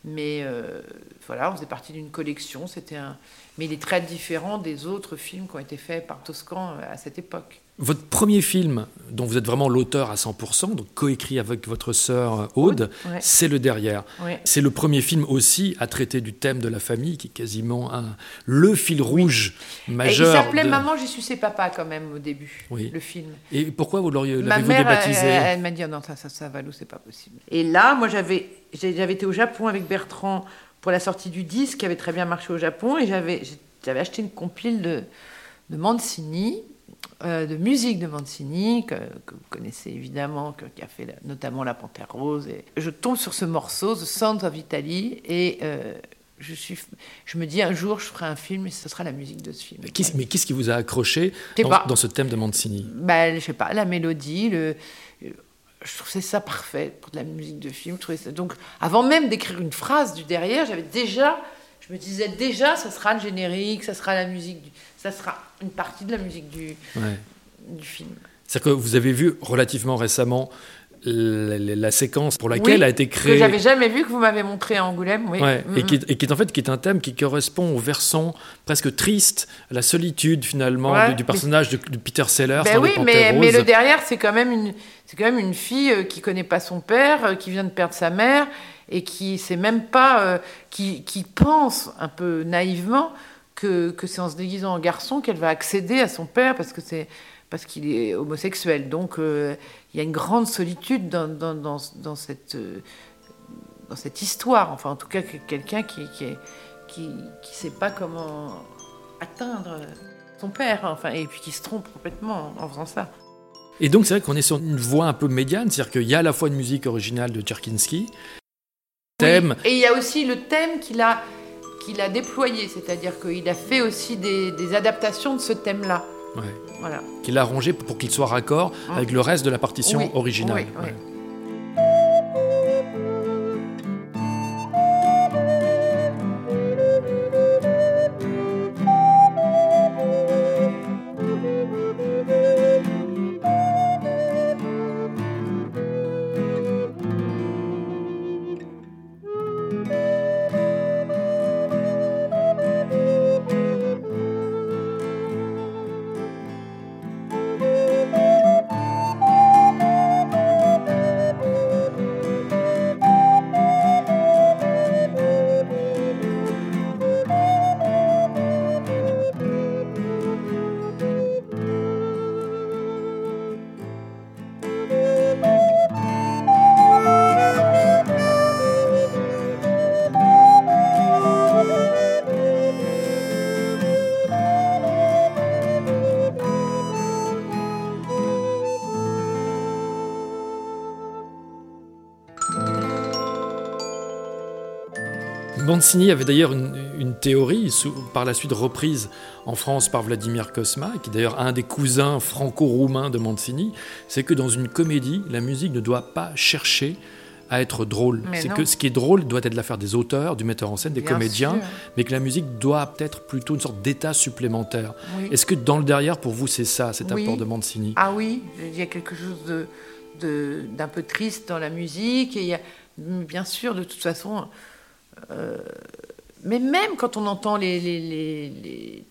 [0.05, 0.81] mais euh,
[1.25, 2.67] voilà, on faisait partie d'une collection.
[2.67, 3.17] C'était un,
[3.57, 6.93] mais il est très différent des autres films qui ont été faits par Toscan euh,
[6.93, 7.61] à cette époque.
[7.77, 12.39] Votre premier film, dont vous êtes vraiment l'auteur à 100%, donc coécrit avec votre sœur
[12.39, 13.17] euh, Aude, Ouais.
[13.19, 14.05] c'est Le Derrière.
[14.23, 14.39] Ouais.
[14.45, 17.93] C'est le premier film aussi à traiter du thème de la famille, qui est quasiment
[17.93, 18.15] un,
[18.45, 19.55] le fil rouge
[19.87, 20.31] Et il majeur.
[20.31, 22.89] s'appelait de- Maman, j'ai sucé papa quand même au début, Oui.
[22.93, 23.31] le film.
[23.51, 26.15] Et pourquoi vous l'auriez- Ma l'avez-vous mère, débaptisé elle, elle m'a dit oh non, ça,
[26.15, 27.35] ça, ça, Valou, c'est pas possible.
[27.51, 30.45] Et là, moi, j'avais été au Japon avec Bertrand
[30.85, 33.41] pour la sortie du disque, qui avait très bien marché au Japon, et j'avais,
[33.83, 35.01] j'avais acheté une compile de,
[35.71, 36.61] de Mancini,
[37.23, 38.93] euh, de musique de Mancini, que,
[39.25, 42.47] que vous connaissez évidemment, que- qui a fait la- notamment La Panthère Rose.
[42.47, 45.95] Et je tombe sur ce morceau, The Sound of Italy, et euh,
[46.37, 46.77] je, suis,
[47.25, 49.53] je me dis un jour, je ferai un film et ce sera la musique de
[49.53, 49.81] ce film.
[49.91, 51.33] Qu'est-ce- Mais qu'est-ce qui vous a accroché
[51.87, 52.85] dans ce thème de Mancini?
[52.93, 54.75] Bah, je sais pas, la mélodie, le,
[55.85, 57.95] je trouvais ça parfait pour de la musique de film.
[57.97, 61.39] Je trouvais ça- donc, avant même d'écrire une phrase du derrière, j'avais déjà,
[61.87, 65.41] je me disais déjà, ça sera le générique, ça sera la musique, du- ça sera
[65.61, 67.19] une partie de la musique du, Ouais.
[67.69, 68.09] du film.
[68.47, 70.49] C'est-à-dire que vous avez vu relativement récemment
[71.05, 73.37] la, la- la séquence pour laquelle Oui, a été Que créée.
[73.37, 75.29] j'avais jamais vu, que vous m'avez montré à Angoulême.
[75.29, 75.39] Oui.
[75.39, 77.75] Ouais, et, qui est, et qui est en fait qui est un thème qui correspond
[77.75, 78.33] au versant
[78.65, 82.91] presque triste, la solitude finalement Ouais, du, du personnage de, de Peter Sellers Ben oui,
[83.03, 84.73] mais, mais le derrière, c'est quand même une,
[85.05, 87.69] c'est quand même une fille euh, qui connaît pas son père, euh, qui vient de
[87.69, 88.47] perdre sa mère
[88.89, 90.37] et qui sait même pas, euh,
[90.69, 93.11] qui, qui pense un peu naïvement
[93.55, 96.73] que, que c'est en se déguisant en garçon qu'elle va accéder à son père parce
[96.73, 97.07] que c'est
[97.49, 98.89] parce qu'il est homosexuel.
[98.89, 99.55] Donc euh,
[99.95, 102.81] il y a une grande solitude dans, dans, dans, dans cette euh,
[103.89, 104.73] dans cette histoire.
[104.73, 106.37] Enfin, en tout cas, que- quelqu'un qui qui est-
[106.89, 107.09] qui
[107.41, 108.61] qui sait pas comment
[109.21, 109.79] atteindre
[110.41, 113.09] son père, enfin, et puis qui se trompe complètement en faisant ça.
[113.79, 116.13] Et donc c'est vrai qu'on est sur une voie un peu médiane, c'est-à-dire qu'il y
[116.15, 118.07] a à la fois une musique originale de Tcherkinsky,
[119.17, 119.69] thème, Oui.
[119.69, 121.21] Et il y a aussi le thème qu'il a,
[121.85, 126.03] qu'il a déployé, c'est-à-dire qu'il a fait aussi des, des adaptations de ce thème-là.
[126.37, 126.43] Ouais,
[126.79, 127.01] Voilà.
[127.23, 130.65] qu'il a arrangé pour qu'il soit raccord avec le reste de la partition Oui, originale.
[130.79, 130.89] oui, oui.
[195.85, 199.07] Mancini avait d'ailleurs une, une théorie, sous- par la suite reprise
[199.45, 203.71] en France par Vladimir Kosma, qui est d'ailleurs un des cousins franco-roumains de Mancini,
[204.07, 206.95] c'est que dans une comédie, la musique ne doit pas chercher
[207.51, 208.23] à être drôle.
[208.33, 210.93] C'est que ce qui est drôle doit être l'affaire des auteurs, du metteur en scène,
[210.93, 211.61] des Bien comédiens, sûr.
[211.97, 214.95] mais que la musique doit peut-être plutôt une sorte d'état supplémentaire.
[215.19, 215.27] Oui.
[215.31, 217.21] Est-ce que dans le derrière, pour vous, c'est ça, cet Oui.
[217.21, 217.93] apport de Mancini?
[217.95, 219.67] Ah oui, il y a quelque chose de,
[220.19, 222.35] de- d'un peu triste dans la musique.
[222.35, 222.59] Et il y a,
[222.97, 224.45] bien sûr, de toute façon,
[225.31, 225.57] euh,
[226.43, 229.05] mais même quand on entend les, les, les, les-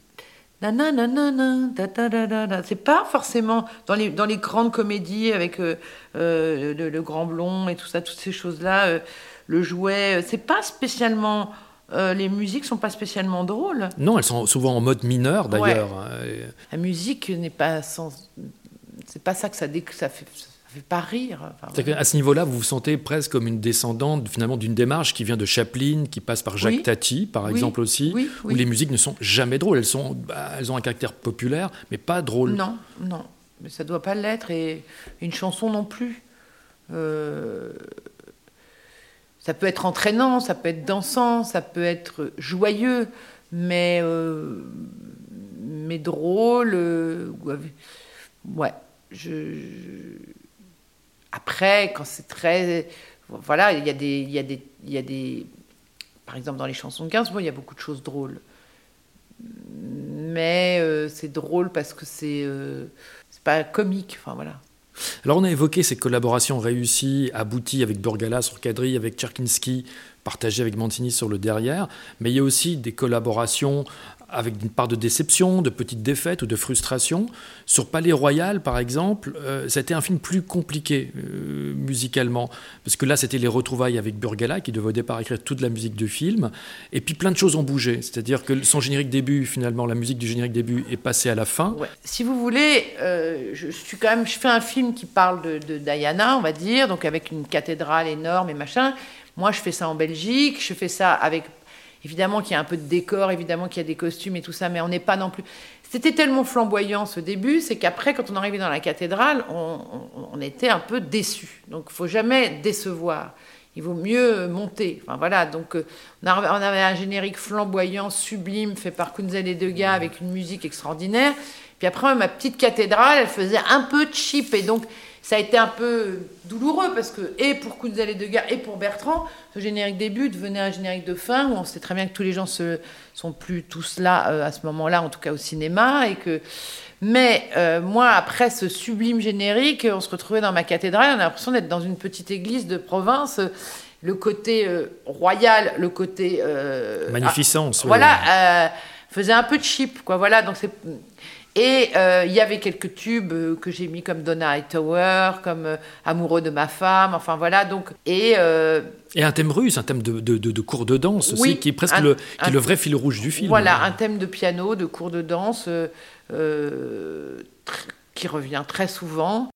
[2.65, 5.75] c'est pas forcément dans les, dans les grandes comédies avec euh,
[6.17, 8.99] euh, le, le grand blond et tout ça, toutes ces choses-là, euh,
[9.47, 11.51] le jouet, c'est pas spécialement.
[11.93, 13.91] les musiques sont pas spécialement drôles.
[13.99, 16.09] Non, elles sont souvent en mode mineur d'ailleurs.
[16.25, 18.11] et- La musique n'est pas sans.
[19.07, 19.85] C'est pas ça que ça, dé...
[19.93, 20.25] ça fait.
[20.75, 21.53] Fait pas rire.
[21.63, 25.23] Enfin, qu'à ce niveau-là, vous vous sentez presque comme une descendante finalement d'une démarche qui
[25.25, 26.83] vient de Chaplin, qui passe par Jacques Oui.
[26.83, 27.51] Tati, par Oui.
[27.53, 29.79] exemple aussi, Oui, où les musiques ne sont jamais drôles.
[29.79, 32.53] Elles, sont, bah, elles ont un caractère populaire, mais pas drôle.
[32.55, 33.25] Non, non.
[33.61, 34.51] Mais ça doit pas l'être.
[34.51, 34.83] Et
[35.21, 36.23] une chanson non plus.
[36.93, 37.73] Euh,
[39.39, 43.07] Ça peut être entraînant, ça peut être dansant, ça peut être joyeux,
[43.53, 44.63] mais, euh,
[45.61, 46.73] mais drôle.
[46.75, 47.31] euh,
[48.57, 48.73] Ouais.
[49.11, 49.31] Je...
[49.31, 50.35] je-
[51.35, 52.89] Après, quand c'est très.
[53.29, 54.21] Voilà, il y a des.
[54.21, 55.47] Il y a des, y a des...
[56.27, 58.41] Par exemple, dans les chansons de Gainsbourg, il y a beaucoup de choses drôles.
[59.43, 62.45] Mais euh, c'est drôle parce que c'est.
[62.45, 62.87] euh,
[63.31, 64.17] c'est pas comique.
[64.21, 64.61] Enfin, voilà.
[65.25, 69.85] Alors on a évoqué ces collaborations réussies, abouties avec Burgala sur quadrille, avec Tcherkinski,
[70.23, 71.89] partagées avec Mancini sur le derrière,
[72.21, 73.85] mais il y a aussi des collaborations
[74.29, 77.27] avec une part de déception, de petites défaites ou de frustration.
[77.67, 82.51] Sur Palais Royal, par exemple, euh, ça un film plus compliqué euh, musicalement,
[82.85, 85.69] parce que là, c'était les retrouvailles avec Burgala, qui devait au départ écrire toute la
[85.69, 86.51] musique du film,
[86.93, 88.03] et puis plein de choses ont bougé.
[88.03, 91.45] C'est-à-dire que son générique début, finalement, la musique du générique début est passée à la
[91.45, 91.77] fin.
[92.03, 95.43] Si vous voulez, euh, je, je suis quand même, je fais un film qui parle
[95.43, 98.95] de, de Diana, on va dire, donc avec une cathédrale énorme et machin.
[99.37, 101.45] Moi, je fais ça en Belgique, je fais ça avec,
[102.05, 104.43] évidemment qu'il y a un peu de décor, évidemment qu'il y a des costumes et
[104.43, 105.45] tout ça, mais on n'est pas non plus.
[105.89, 109.55] C'était tellement flamboyant ce début, c'est qu'après, quand on arrivait dans la cathédrale, on,
[110.17, 111.63] on- on était un peu déçus.
[111.69, 113.35] Donc, il faut jamais décevoir.
[113.77, 115.03] Il vaut mieux monter.
[115.07, 115.85] Enfin voilà, donc euh,
[116.25, 121.33] on avait un générique flamboyant, sublime, fait par Kunzel et Degas avec une musique extraordinaire.
[121.79, 124.55] Puis après, ma petite cathédrale, elle faisait un peu cheap.
[124.55, 124.85] Et donc,
[125.25, 128.77] ça a été un peu douloureux parce que, et pour Kunzel et Degas et pour
[128.77, 132.13] Bertrand, ce générique début devenait un générique de fin où on sait très bien que
[132.13, 132.79] tous les gens se,
[133.15, 136.09] sont plus tous là euh, à ce moment-là, en tout cas au cinéma.
[136.09, 136.43] Et que,
[137.01, 141.25] mais euh, moi, après ce sublime générique, on se retrouvait dans ma cathédrale, on a
[141.25, 143.41] l'impression d'être dans une petite église de province.
[144.03, 147.85] Le côté euh, royal, le côté euh, Magnificence.
[147.85, 147.89] oui.
[147.89, 148.69] voilà, euh,
[149.11, 150.19] faisait un peu de cheap, quoi.
[150.19, 150.69] Voilà, donc c'est.
[151.57, 155.67] Et euh, il y avait quelques tubes euh, que j'ai mis comme Donna Hightower, comme
[155.67, 157.91] euh, Amoureux de ma femme, enfin voilà, donc.
[158.07, 158.81] Et euh,
[159.15, 161.69] Et un thème russe, un thème de, de, de- de cours de danse aussi, qui
[161.69, 163.49] est presque un- le, qui est le vrai fil rouge du film.
[163.49, 165.87] voilà, un thème de piano, de cours de danse, euh,
[166.33, 167.39] euh,
[168.15, 169.49] qui revient très souvent.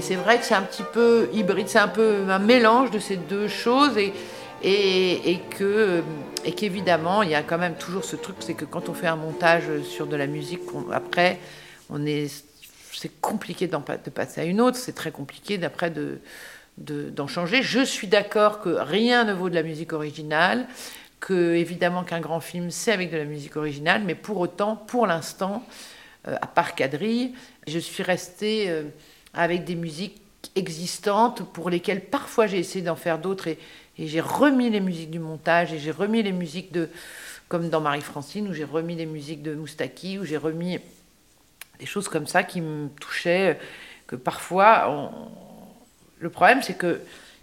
[0.00, 3.16] C'est vrai que c'est un petit peu hybride, c'est un peu un mélange de ces
[3.16, 6.02] deux choses et, que
[6.56, 9.16] qu'évidemment il y a quand même toujours ce truc, c'est que quand on fait un
[9.16, 10.60] montage sur de la musique,
[10.92, 11.38] après
[11.90, 12.26] on est
[12.92, 16.20] c'est compliqué de passer à une autre, c'est très compliqué d'après de-
[16.76, 17.62] d'en changer.
[17.62, 20.66] Je suis d'accord que rien ne vaut de la musique originale,
[21.20, 25.06] que évidemment qu'un grand film c'est avec de la musique originale, mais pour autant, pour
[25.06, 25.64] l'instant,
[26.26, 27.34] euh, à part quadrille,
[27.66, 28.82] je suis restée euh,
[29.38, 30.20] avec des musiques
[30.56, 33.58] existantes pour lesquelles parfois j'ai essayé d'en faire d'autres et,
[33.96, 36.88] j'ai remis les musiques du montage et j'ai remis les musiques de
[37.48, 40.78] comme dans Marie-Francine où j'ai remis les musiques de Moustaki où j'ai remis
[41.80, 43.58] des choses comme ça qui me touchaient
[44.06, 45.10] que parfois
[46.18, 47.00] le problème c'est que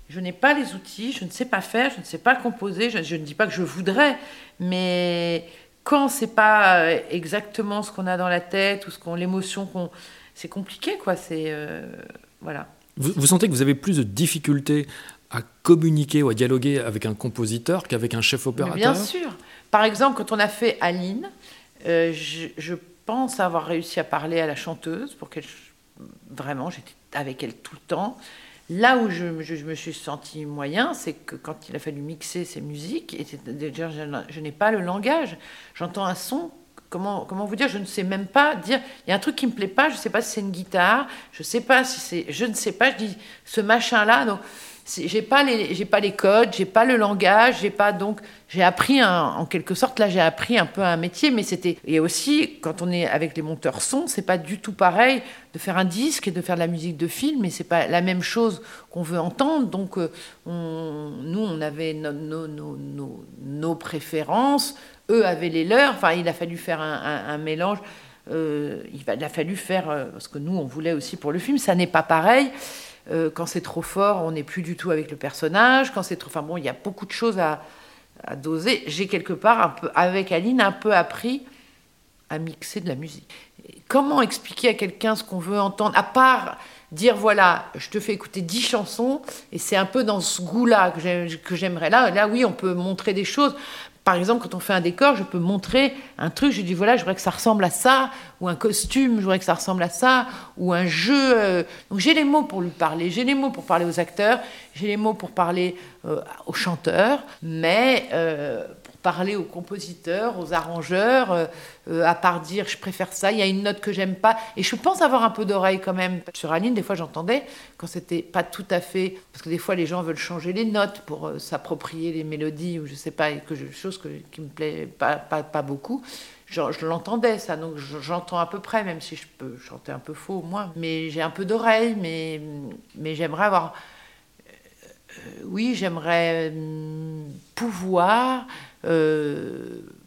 [0.08, 2.92] Je n'ai pas les outils, je ne sais pas faire, je ne sais pas composer.
[2.92, 4.18] Je, je ne dis pas que je voudrais,
[4.60, 5.50] mais
[5.84, 9.90] quand c'est pas exactement ce qu'on a dans la tête ou ce qu'on, l'émotion qu'on,
[10.36, 11.16] c'est compliqué, quoi.
[11.16, 11.88] C'est euh,
[12.42, 12.68] voilà.
[12.98, 14.88] Vous, vous sentez que vous avez plus de difficultés
[15.32, 18.76] à communiquer ou à dialoguer avec un compositeur qu'avec un chef Mais opérateur?
[18.76, 19.36] bien sûr.
[19.72, 21.30] Par exemple, quand on a fait Aline,
[21.88, 25.44] euh, je, je pense avoir réussi à parler à la chanteuse pour qu'elle.
[26.30, 28.18] Vraiment, j'étais avec elle tout le temps.
[28.70, 32.02] Là où je, je- je me suis sentie moyen, c'est que quand il a fallu
[32.02, 33.90] mixer ces musiques, et déjà,
[34.30, 35.38] je n'ai pas le langage.
[35.76, 36.52] J'entends un son.
[36.90, 38.80] Comment, comment vous dire Je ne sais même pas dire.
[39.06, 39.90] Il y a un truc qui me plaît pas.
[39.90, 41.08] Je ne sais pas si c'est une guitare.
[41.32, 42.26] Je sais pas si c'est.
[42.30, 42.92] Je ne sais pas.
[42.92, 44.26] Je dis ce machin-là.
[44.26, 44.40] Donc,
[44.88, 46.50] j'ai pas les, j'ai pas les codes.
[46.54, 47.62] J'ai pas le langage.
[47.62, 48.20] J'ai pas donc.
[48.48, 49.98] J'ai appris un- en quelque sorte.
[49.98, 51.78] Là, j'ai appris un peu un métier, mais c'était.
[51.86, 55.60] Et aussi, quand on est avec les monteurs son, c'est pas du tout pareil de
[55.60, 58.02] faire un disque et de faire de la musique de film, mais c'est pas la
[58.02, 59.68] même chose qu'on veut entendre.
[59.68, 60.12] Donc, euh,
[60.46, 64.76] nous, on avait no- no- no- no- nos préférences,
[65.10, 65.94] eux avaient les leurs.
[65.96, 67.80] Enfin, il a fallu faire un, mélange.
[68.32, 71.58] Euh, il, a fallu faire, euh, parce que nous, on voulait aussi pour le film,
[71.58, 72.50] ça n'est pas pareil.
[73.12, 75.94] Euh, quand c'est trop fort, on n'est plus du tout avec le personnage.
[75.94, 77.62] Quand c'est trop, enfin bon, il y a beaucoup de choses à,
[78.38, 78.84] doser.
[78.88, 81.44] J'ai quelque part, un peu, avec Aline, un peu appris
[82.30, 83.30] à mixer de la musique.
[83.88, 86.58] Comment expliquer à quelqu'un ce qu'on veut entendre, à part
[86.92, 90.92] dire voilà, je te fais écouter dix chansons, et c'est un peu dans ce goût-là
[90.92, 91.90] que j'aimerais.
[91.90, 93.56] Là, là, oui, on peut montrer des choses.
[94.06, 96.96] Par exemple, quand on fait un décor, je peux montrer un truc, je dis voilà,
[96.96, 99.82] je voudrais que ça ressemble à ça, ou un costume, je voudrais que ça ressemble
[99.82, 101.34] à ça, ou un jeu.
[101.36, 101.64] euh.
[101.90, 104.40] Donc j'ai les mots pour lui parler, j'ai les mots pour parler aux acteurs,
[104.76, 108.64] j'ai les mots pour parler euh, aux chanteurs, mais euh,
[109.06, 111.46] parler aux compositeurs, aux arrangeurs, euh,
[111.92, 114.36] euh, à part dire je préfère ça, il y a une note que j'aime pas.
[114.58, 116.22] Et je pense avoir un peu d'oreille quand même.
[116.34, 117.44] Sur Aline, des fois j'entendais
[117.78, 119.20] quand c'était pas tout à fait.
[119.32, 122.80] Parce que des fois les gens veulent changer les notes pour euh, s'approprier les mélodies
[122.80, 126.02] ou je sais pas, que je, chose que, qui me plaît pas, pas, beaucoup.
[126.48, 130.00] Je, l'entendais ça, donc je- j'entends à peu près, même si je peux chanter un
[130.00, 130.74] peu faux moi.
[130.76, 132.42] Mais j'ai un peu d'oreille, mais,
[132.96, 133.76] mais j'aimerais avoir.
[135.44, 138.48] oui, j'aimerais euh, pouvoir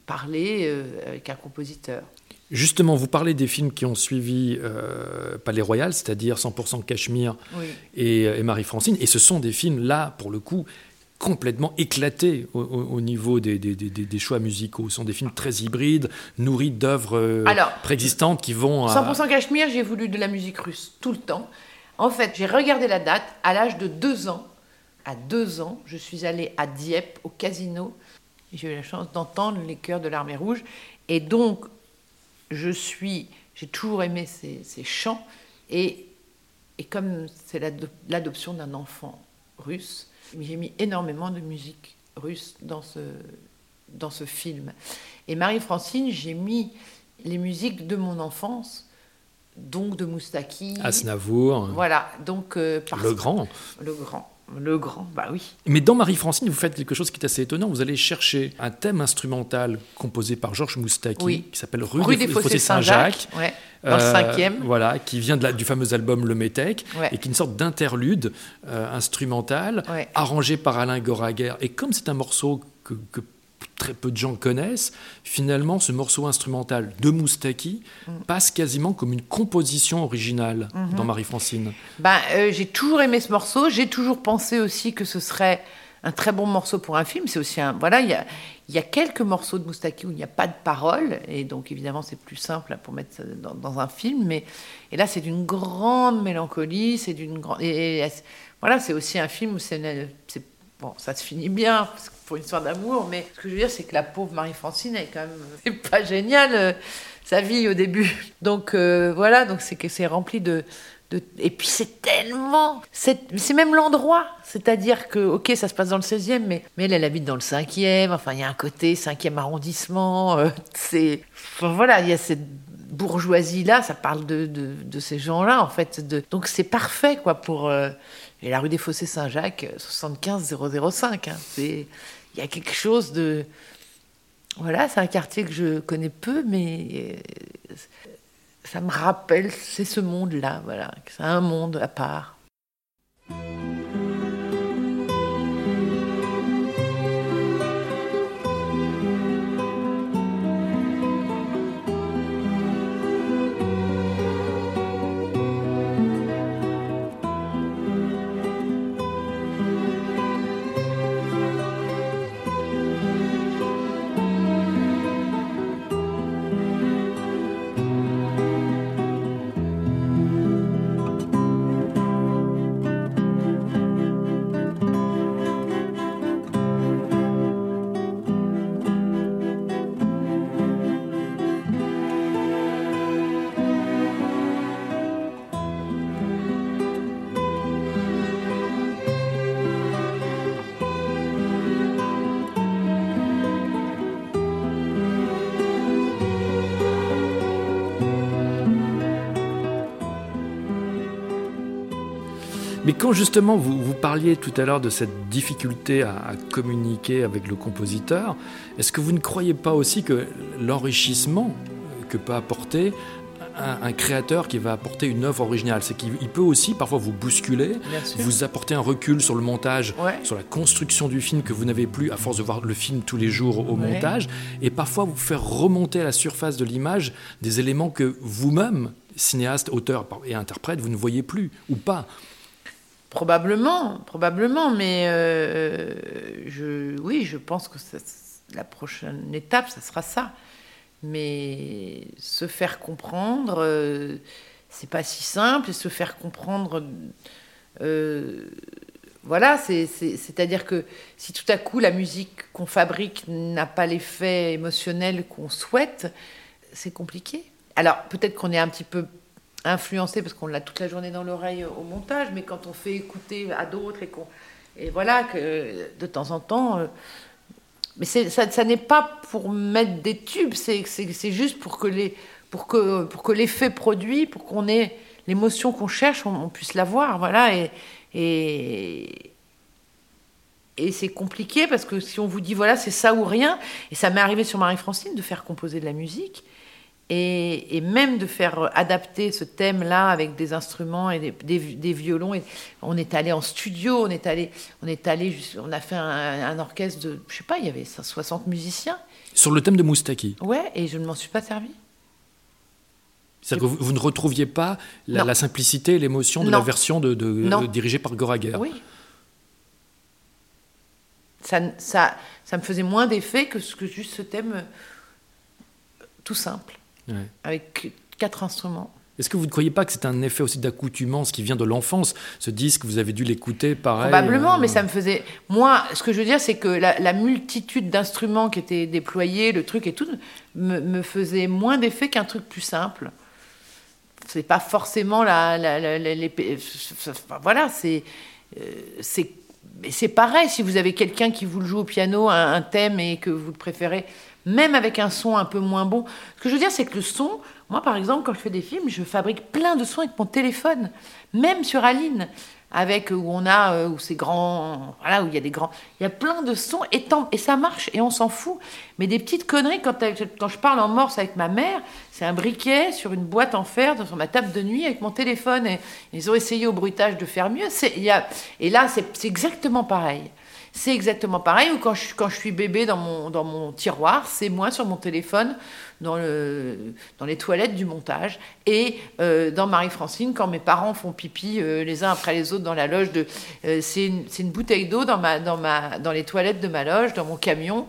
[0.07, 2.03] parler euh, avec un compositeur.
[2.51, 7.67] Justement, vous parlez des films qui ont suivi euh, Palais Royal, c'est-à-dire 100% Cachemire Oui.
[7.95, 10.65] et, et Marie-Francine, et ce sont des films, là, pour le coup,
[11.19, 14.89] complètement éclatés au, au- au niveau des, des- des- des- des choix musicaux.
[14.89, 17.45] Ce sont des films très hybrides, nourris d'œuvres euh,
[17.83, 18.95] préexistantes qui vont à...
[19.13, 21.51] 100% Cachemire, j'ai voulu de la musique russe tout le temps.
[21.99, 24.47] En fait, j'ai regardé la date à l'âge de deux ans.
[25.05, 27.95] À deux ans, je suis allée à Dieppe, au casino.
[28.53, 30.63] J'ai eu la chance d'entendre les chœurs de l'armée rouge.
[31.09, 31.67] Et donc,
[32.51, 35.25] je suis, j'ai toujours aimé ces, ces chants.
[35.71, 36.07] Et,
[36.79, 39.21] et comme c'est l'ado- l'adoption d'un enfant
[39.59, 40.09] russe,
[40.39, 43.01] j'ai mis énormément de musique russe dans ce,
[43.89, 44.73] dans ce film.
[45.27, 46.71] Et Marie-Francine, j'ai mis
[47.25, 48.87] les musiques de mon enfance,
[49.57, 50.75] donc de Moustaki.
[50.83, 52.57] Aznavour, Voilà, donc.
[52.57, 53.49] euh, parce- le grand.
[53.81, 54.31] Le grand.
[54.57, 55.43] Le grand, bah oui.
[55.67, 57.69] Mais dans Marie-Francine, vous faites quelque chose qui est assez étonnant.
[57.69, 61.45] Vous allez chercher un thème instrumental composé par Georges Moustaki, Oui.
[61.53, 63.29] qui s'appelle Rue, Rue des, des Fossés Saint-Jacques.
[63.37, 63.53] Ouais,
[63.85, 64.57] dans le Euh, cinquième.
[64.65, 67.09] Voilà, qui vient de la- du fameux album Le Métèque, Ouais.
[67.13, 68.33] et qui est une sorte d'interlude
[68.67, 70.09] euh, instrumental, Ouais.
[70.15, 71.55] arrangé par Alain Goraguer.
[71.61, 73.21] Et comme c'est un morceau que, que
[73.77, 74.93] très peu de gens connaissent,
[75.25, 78.13] finalement, ce morceau instrumental de Moustaki Mm.
[78.27, 80.95] passe quasiment comme une composition originale Mm-hmm.
[80.95, 81.73] dans Marie-Francine.
[81.99, 83.71] Ben, euh, j'ai toujours aimé ce morceau.
[83.71, 85.63] J'ai toujours pensé aussi que ce serait
[86.03, 87.27] un très bon morceau pour un film.
[87.27, 87.73] C'est aussi un.
[87.73, 88.25] Voilà, il y a,
[88.69, 91.21] il y a quelques morceaux de Moustaki où il n'y a pas de paroles.
[91.27, 94.25] Et donc, évidemment, c'est plus simple pour mettre ça dans, dans un film.
[94.27, 94.45] Mais,
[94.93, 96.99] et là, c'est d'une grande mélancolie.
[96.99, 97.61] C'est d'une grande.
[97.63, 98.09] Et, et-
[98.61, 100.07] voilà, c'est aussi un film où c'est.
[100.81, 101.89] Bon, ça se finit bien
[102.27, 104.95] pour une histoire d'amour, mais ce que je veux dire, c'est que la pauvre Marie-Francine,
[104.95, 105.31] elle est quand même.
[105.65, 106.73] C'est pas génial, euh,
[107.25, 108.15] sa vie au début.
[108.43, 110.65] Donc, euh, voilà, donc c'est que c'est rempli de,
[111.39, 112.81] Et puis c'est tellement.
[112.93, 114.27] C'est même l'endroit.
[114.45, 117.35] C'est-à-dire que, ok, ça se passe dans le 16e, mais, mais elle, elle habite dans
[117.35, 118.13] le 5e.
[118.13, 120.39] Enfin, il y a un côté 5e arrondissement.
[120.39, 121.23] euh, c'est.
[121.57, 122.47] Enfin, voilà, il y a cette
[122.91, 123.83] bourgeoisie-là.
[123.83, 126.07] Ça parle de, de, de ces gens-là, en fait.
[126.07, 126.23] De...
[126.31, 127.69] Donc c'est parfait, quoi, pour.
[128.43, 130.57] Euh, Et la rue des Fossés Saint-Jacques, 75
[130.91, 131.29] 005.
[131.29, 131.87] hein, c'est.
[132.35, 133.45] Il y a quelque chose de.
[134.59, 136.89] Voilà, c'est un quartier que je connais peu, mais
[137.71, 137.75] euh,
[138.65, 140.93] ça me rappelle, c'est ce monde-là, voilà.
[141.09, 142.38] C'est un monde à part.
[203.09, 207.49] Quand justement vous, vous parliez tout à l'heure de cette difficulté à, à communiquer avec
[207.49, 208.37] le compositeur,
[208.79, 210.27] est-ce que vous ne croyez pas aussi que
[210.61, 211.55] l'enrichissement
[212.11, 212.93] que peut apporter
[213.57, 216.99] un, un créateur qui va apporter une œuvre originale, c'est qu'il il peut aussi parfois
[216.99, 217.73] vous bousculer,
[218.19, 220.19] vous apporter un recul sur le montage, Ouais.
[220.23, 223.01] sur la construction du film que vous n'avez plus à force de voir le film
[223.01, 223.95] tous les jours au Ouais.
[223.95, 224.29] montage,
[224.61, 229.71] et parfois vous faire remonter à la surface de l'image des éléments que vous-même, cinéaste,
[229.71, 232.07] auteur et interprète, vous ne voyez plus ou pas.
[233.11, 235.95] Probablement, probablement, mais euh,
[236.47, 237.79] je, oui, je pense que
[238.55, 240.33] la prochaine étape, ça sera ça.
[241.03, 244.17] Mais se faire comprendre, euh,
[244.69, 246.85] c'est pas si simple, se faire comprendre,
[247.81, 248.51] euh,
[249.25, 250.85] voilà, c'est- c'est- c'est-à-dire que
[251.17, 256.13] si tout à coup la musique qu'on fabrique n'a pas l'effet émotionnel qu'on souhaite,
[256.73, 257.45] c'est compliqué.
[257.77, 259.07] Alors peut-être qu'on est un petit peu
[259.65, 262.95] influencé parce qu'on l'a toute la journée dans l'oreille au montage, mais quand on fait
[262.95, 264.27] écouter à d'autres et qu'on
[264.77, 266.87] et voilà que de temps en temps, euh,
[267.97, 272.17] mais ça, ça n'est pas pour mettre des tubes, c'est juste pour que les
[272.51, 274.97] pour que pour que l'effet produit, pour qu'on ait
[275.27, 277.71] l'émotion qu'on cherche, on, on puisse l'avoir, voilà et
[278.15, 279.33] et
[280.77, 283.59] et c'est compliqué parce que si on vous dit voilà c'est ça ou rien,
[283.91, 286.45] et ça m'est arrivé sur Marie-Francine de faire composer de la musique
[287.11, 291.93] et, et même de faire adapter ce thème-là avec des instruments et des, des, des
[291.93, 292.35] violons.
[292.35, 292.43] Et
[292.83, 294.51] on est allé en studio, on est allé,
[294.83, 297.69] on est allé, on a fait un, un orchestre de, je sais pas, il y
[297.69, 298.99] avait 60 musiciens.
[299.35, 301.71] Sur le thème de Moustaki, Ouais, et je ne m'en suis pas servi.
[303.41, 307.17] c'est-à-dire que vous, vous ne retrouviez pas la, simplicité et l'émotion de la version de,
[307.21, 308.57] euh, dirigée par Goraguer.
[308.59, 308.73] Oui.
[311.43, 316.78] Ça, ça, ça me faisait moins d'effet que juste ce thème euh, tout simple,
[317.09, 317.15] Ouais.
[317.45, 318.93] avec quatre instruments.
[319.19, 321.65] Est-ce que vous ne croyez pas que c'est un effet aussi d'accoutumance qui vient de
[321.65, 325.25] l'enfance Ce disque, vous avez dû l'écouter pareil Probablement, euh, mais ça me faisait.
[325.49, 329.51] Moi, ce que je veux dire, c'est que la, la multitude d'instruments qui étaient déployés,
[329.51, 330.07] le truc et tout,
[330.55, 333.11] me, me faisait moins d'effet qu'un truc plus simple.
[334.29, 335.59] C'est pas forcément la.
[335.59, 336.59] la- la- la- les-
[337.09, 338.05] enfin, voilà, c'est.
[338.61, 338.63] euh,
[339.91, 342.99] c'est pareil, si vous avez quelqu'un qui vous le joue au piano, un, un thème,
[343.01, 344.05] et que vous le préférez,
[344.49, 346.05] même avec un son un peu moins bon.
[346.37, 348.51] Ce que je veux dire, c'est que le son, moi par exemple, quand je fais
[348.51, 350.91] des films, je fabrique plein de sons avec mon téléphone,
[351.35, 352.29] même sur Aline,
[352.71, 355.71] avec où on a, euh, où c'est grand, voilà, où il y a des grands.
[355.99, 358.59] Il y a plein de sons, et, tant- et ça marche, et on s'en fout.
[358.99, 359.99] Mais des petites conneries, quand,
[360.49, 361.81] je parle en morse avec ma mère,
[362.13, 365.11] c'est un briquet sur une boîte en fer sur ma table de nuit avec mon
[365.11, 365.67] téléphone.
[365.67, 365.81] Et,
[366.13, 367.69] ils ont essayé au bruitage de faire mieux.
[367.97, 368.27] Y a,
[368.61, 370.31] et là, c'est exactement pareil.
[370.79, 371.73] C'est exactement pareil.
[371.73, 375.57] Ou quand je, suis bébé dans mon, dans mon tiroir, c'est moi sur mon téléphone
[376.01, 376.17] dans,
[377.19, 378.39] dans les toilettes du montage.
[378.65, 382.63] Et euh, dans Marie-Francine, quand mes parents font pipi euh, les uns après les autres
[382.63, 383.27] dans la loge, de,
[383.65, 387.13] euh, c'est une, bouteille d'eau dans, ma, dans, ma, dans les toilettes de ma loge,
[387.13, 387.89] dans mon camion.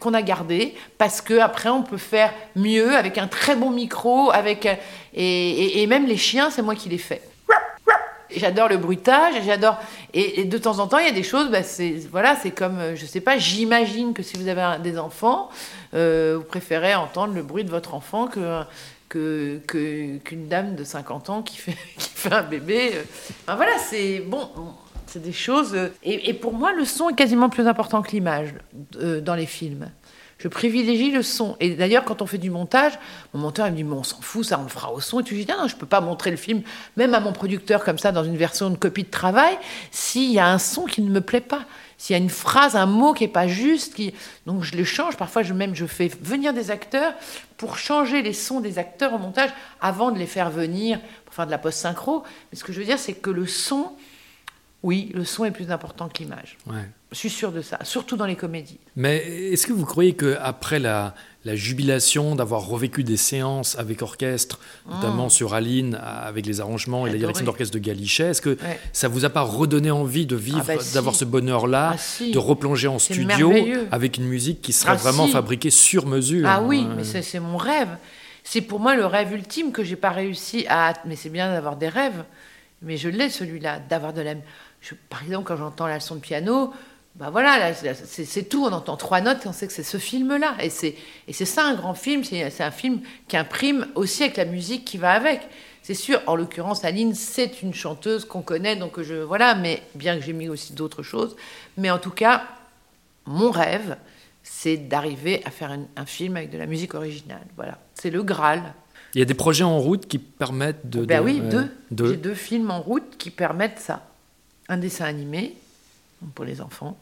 [0.00, 4.30] qu'on a gardé parce que après on peut faire mieux avec un très bon micro
[4.32, 4.66] avec
[5.12, 7.20] et- et même les chiens c'est moi qui les fais
[8.36, 9.78] J'adore le bruitage, j'adore.
[10.14, 12.96] Et, de temps en temps, il y a des choses, bah, c'est voilà, comme, euh,
[12.96, 15.48] je sais pas, j'imagine que si vous avez des enfants,
[15.94, 18.64] euh, vous préférez entendre le bruit de votre enfant que
[19.08, 22.92] qu'une dame de 50 ans qui fait, qui fait un bébé.
[22.94, 23.02] euh.
[23.42, 24.48] Enfin, voilà, c'est bon,
[25.06, 25.76] c'est des choses.
[26.02, 28.54] Et, pour moi, le son est quasiment plus important que l'image
[29.22, 29.90] dans les films.
[30.42, 31.56] Je privilégie le son.
[31.60, 32.98] Et d'ailleurs, quand on fait du montage,
[33.32, 35.20] mon monteur il me dit Mais on s'en fout, ça on le fera au son.
[35.20, 36.62] Et tu dis Ah non, je peux pas montrer le film,
[36.96, 39.56] même à mon producteur comme ça, dans une version de copie de travail,
[39.92, 41.64] s'il y a un son qui ne me plaît pas.
[41.96, 44.12] S'il y a une phrase, un mot qui est pas juste, qui...
[44.44, 45.16] donc je le change.
[45.16, 47.12] Parfois, je même je fais venir des acteurs
[47.56, 51.46] pour changer les sons des acteurs au montage avant de les faire venir pour faire
[51.46, 52.24] de la post synchro.
[52.50, 53.92] Mais ce que je veux dire, c'est que le son,
[54.82, 56.58] oui, le son est plus important que l'image.
[57.12, 58.78] Je suis sûre de ça, surtout dans les comédies.
[58.96, 59.18] Mais
[59.52, 64.58] est-ce que vous croyez qu'après la, la jubilation d'avoir revécu des séances avec orchestre,
[64.88, 68.80] notamment sur Aline, avec les arrangements et la direction d'orchestre de Galichet, est-ce que Ouais.
[68.94, 70.94] ça vous a pas redonné envie de vivre, Ah bah si.
[70.94, 72.30] d'avoir ce bonheur-là, Ah si.
[72.32, 73.52] de replonger en studio
[73.90, 75.32] avec une musique qui serait Ah vraiment si.
[75.32, 76.94] fabriquée sur mesure Ah oui, Ouais.
[76.96, 77.90] mais c'est c'est mon rêve.
[78.42, 80.94] C'est pour moi le rêve ultime que j'ai pas réussi à.
[81.04, 82.24] Mais c'est bien d'avoir des rêves,
[82.80, 84.32] mais je l'ai celui-là, d'avoir de la.
[84.80, 86.72] je- Par exemple, quand j'entends la leçon de piano,
[87.16, 88.64] bah voilà, là, c'est- tout.
[88.64, 90.56] On entend trois notes et on sait que c'est ce film-là.
[90.62, 90.96] Et c'est
[91.44, 92.24] ça un grand film.
[92.24, 95.40] C'est un film qui imprime aussi avec la musique qui va avec.
[95.82, 96.20] C'est sûr.
[96.26, 99.54] En l'occurrence, Aline, c'est une chanteuse qu'on connaît, donc je voilà.
[99.54, 101.36] Mais bien que j'ai mis aussi d'autres choses,
[101.76, 102.44] mais en tout cas,
[103.26, 103.96] mon rêve,
[104.42, 107.44] c'est d'arriver à faire un, un film avec de la musique originale.
[107.56, 108.74] Voilà, c'est le Graal.
[109.14, 111.04] Il y a des projets en route qui permettent de...
[111.04, 111.68] ben de- oui, deux.
[111.90, 114.06] de- J'ai deux films en route qui permettent ça.
[114.68, 115.54] un dessin animé
[116.34, 116.98] pour les enfants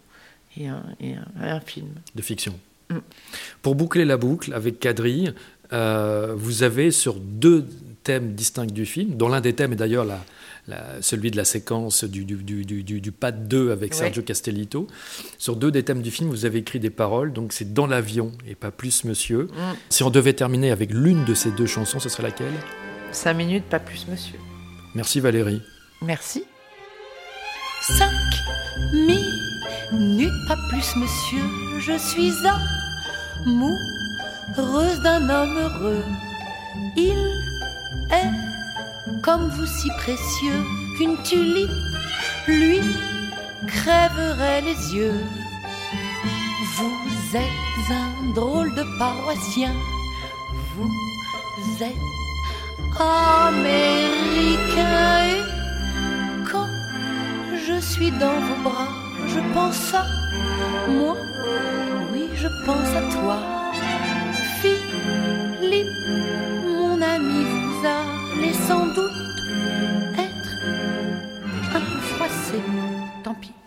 [0.56, 1.88] et un, et un- un film.
[2.14, 2.58] de fiction.
[2.90, 2.98] Mm.
[3.62, 5.32] Pour boucler la boucle avec Quadrille,
[5.72, 7.66] euh, vous avez sur deux
[8.02, 10.24] thèmes distincts du film, dont l'un des thèmes est d'ailleurs la-
[10.66, 13.92] la- celui de la séquence du, du, du, du, du- du pas de deux avec
[13.92, 13.96] Ouais.
[13.98, 14.86] Sergio Castellito.
[15.38, 18.32] Sur deux des thèmes du film, vous avez écrit des paroles, donc c'est dans l'avion
[18.48, 19.44] et pas plus monsieur.
[19.44, 19.74] Mm.
[19.90, 22.52] Si on devait terminer avec l'une de ces deux chansons, ce serait laquelle?
[23.12, 24.38] Cinq minutes, pas plus, monsieur.
[24.94, 25.62] Merci Valérie.
[26.02, 26.44] Merci.
[27.98, 28.44] Cinq
[28.92, 31.44] minutes, pas plus, monsieur.
[31.78, 32.32] Je suis
[33.46, 36.04] amoureuse d'un homme heureux.
[36.96, 37.18] Il
[38.10, 40.64] est comme vous si précieux
[40.96, 41.70] qu'une tulipe
[42.46, 42.80] lui
[43.66, 45.20] crèverait les yeux.
[46.76, 49.74] Vous êtes un drôle de paroissien.
[50.74, 50.90] Vous
[51.82, 51.96] êtes
[52.98, 54.00] américain
[57.80, 58.88] je suis dans vos bras,
[59.26, 60.04] je pense à
[60.90, 61.16] moi,
[62.12, 63.36] oui, je pense à toi.
[64.60, 65.86] Philippe,
[66.66, 69.20] mon ami, vous allez sans doute
[70.18, 70.52] être
[71.74, 72.60] un peu froissé,
[73.24, 73.59] tant pis.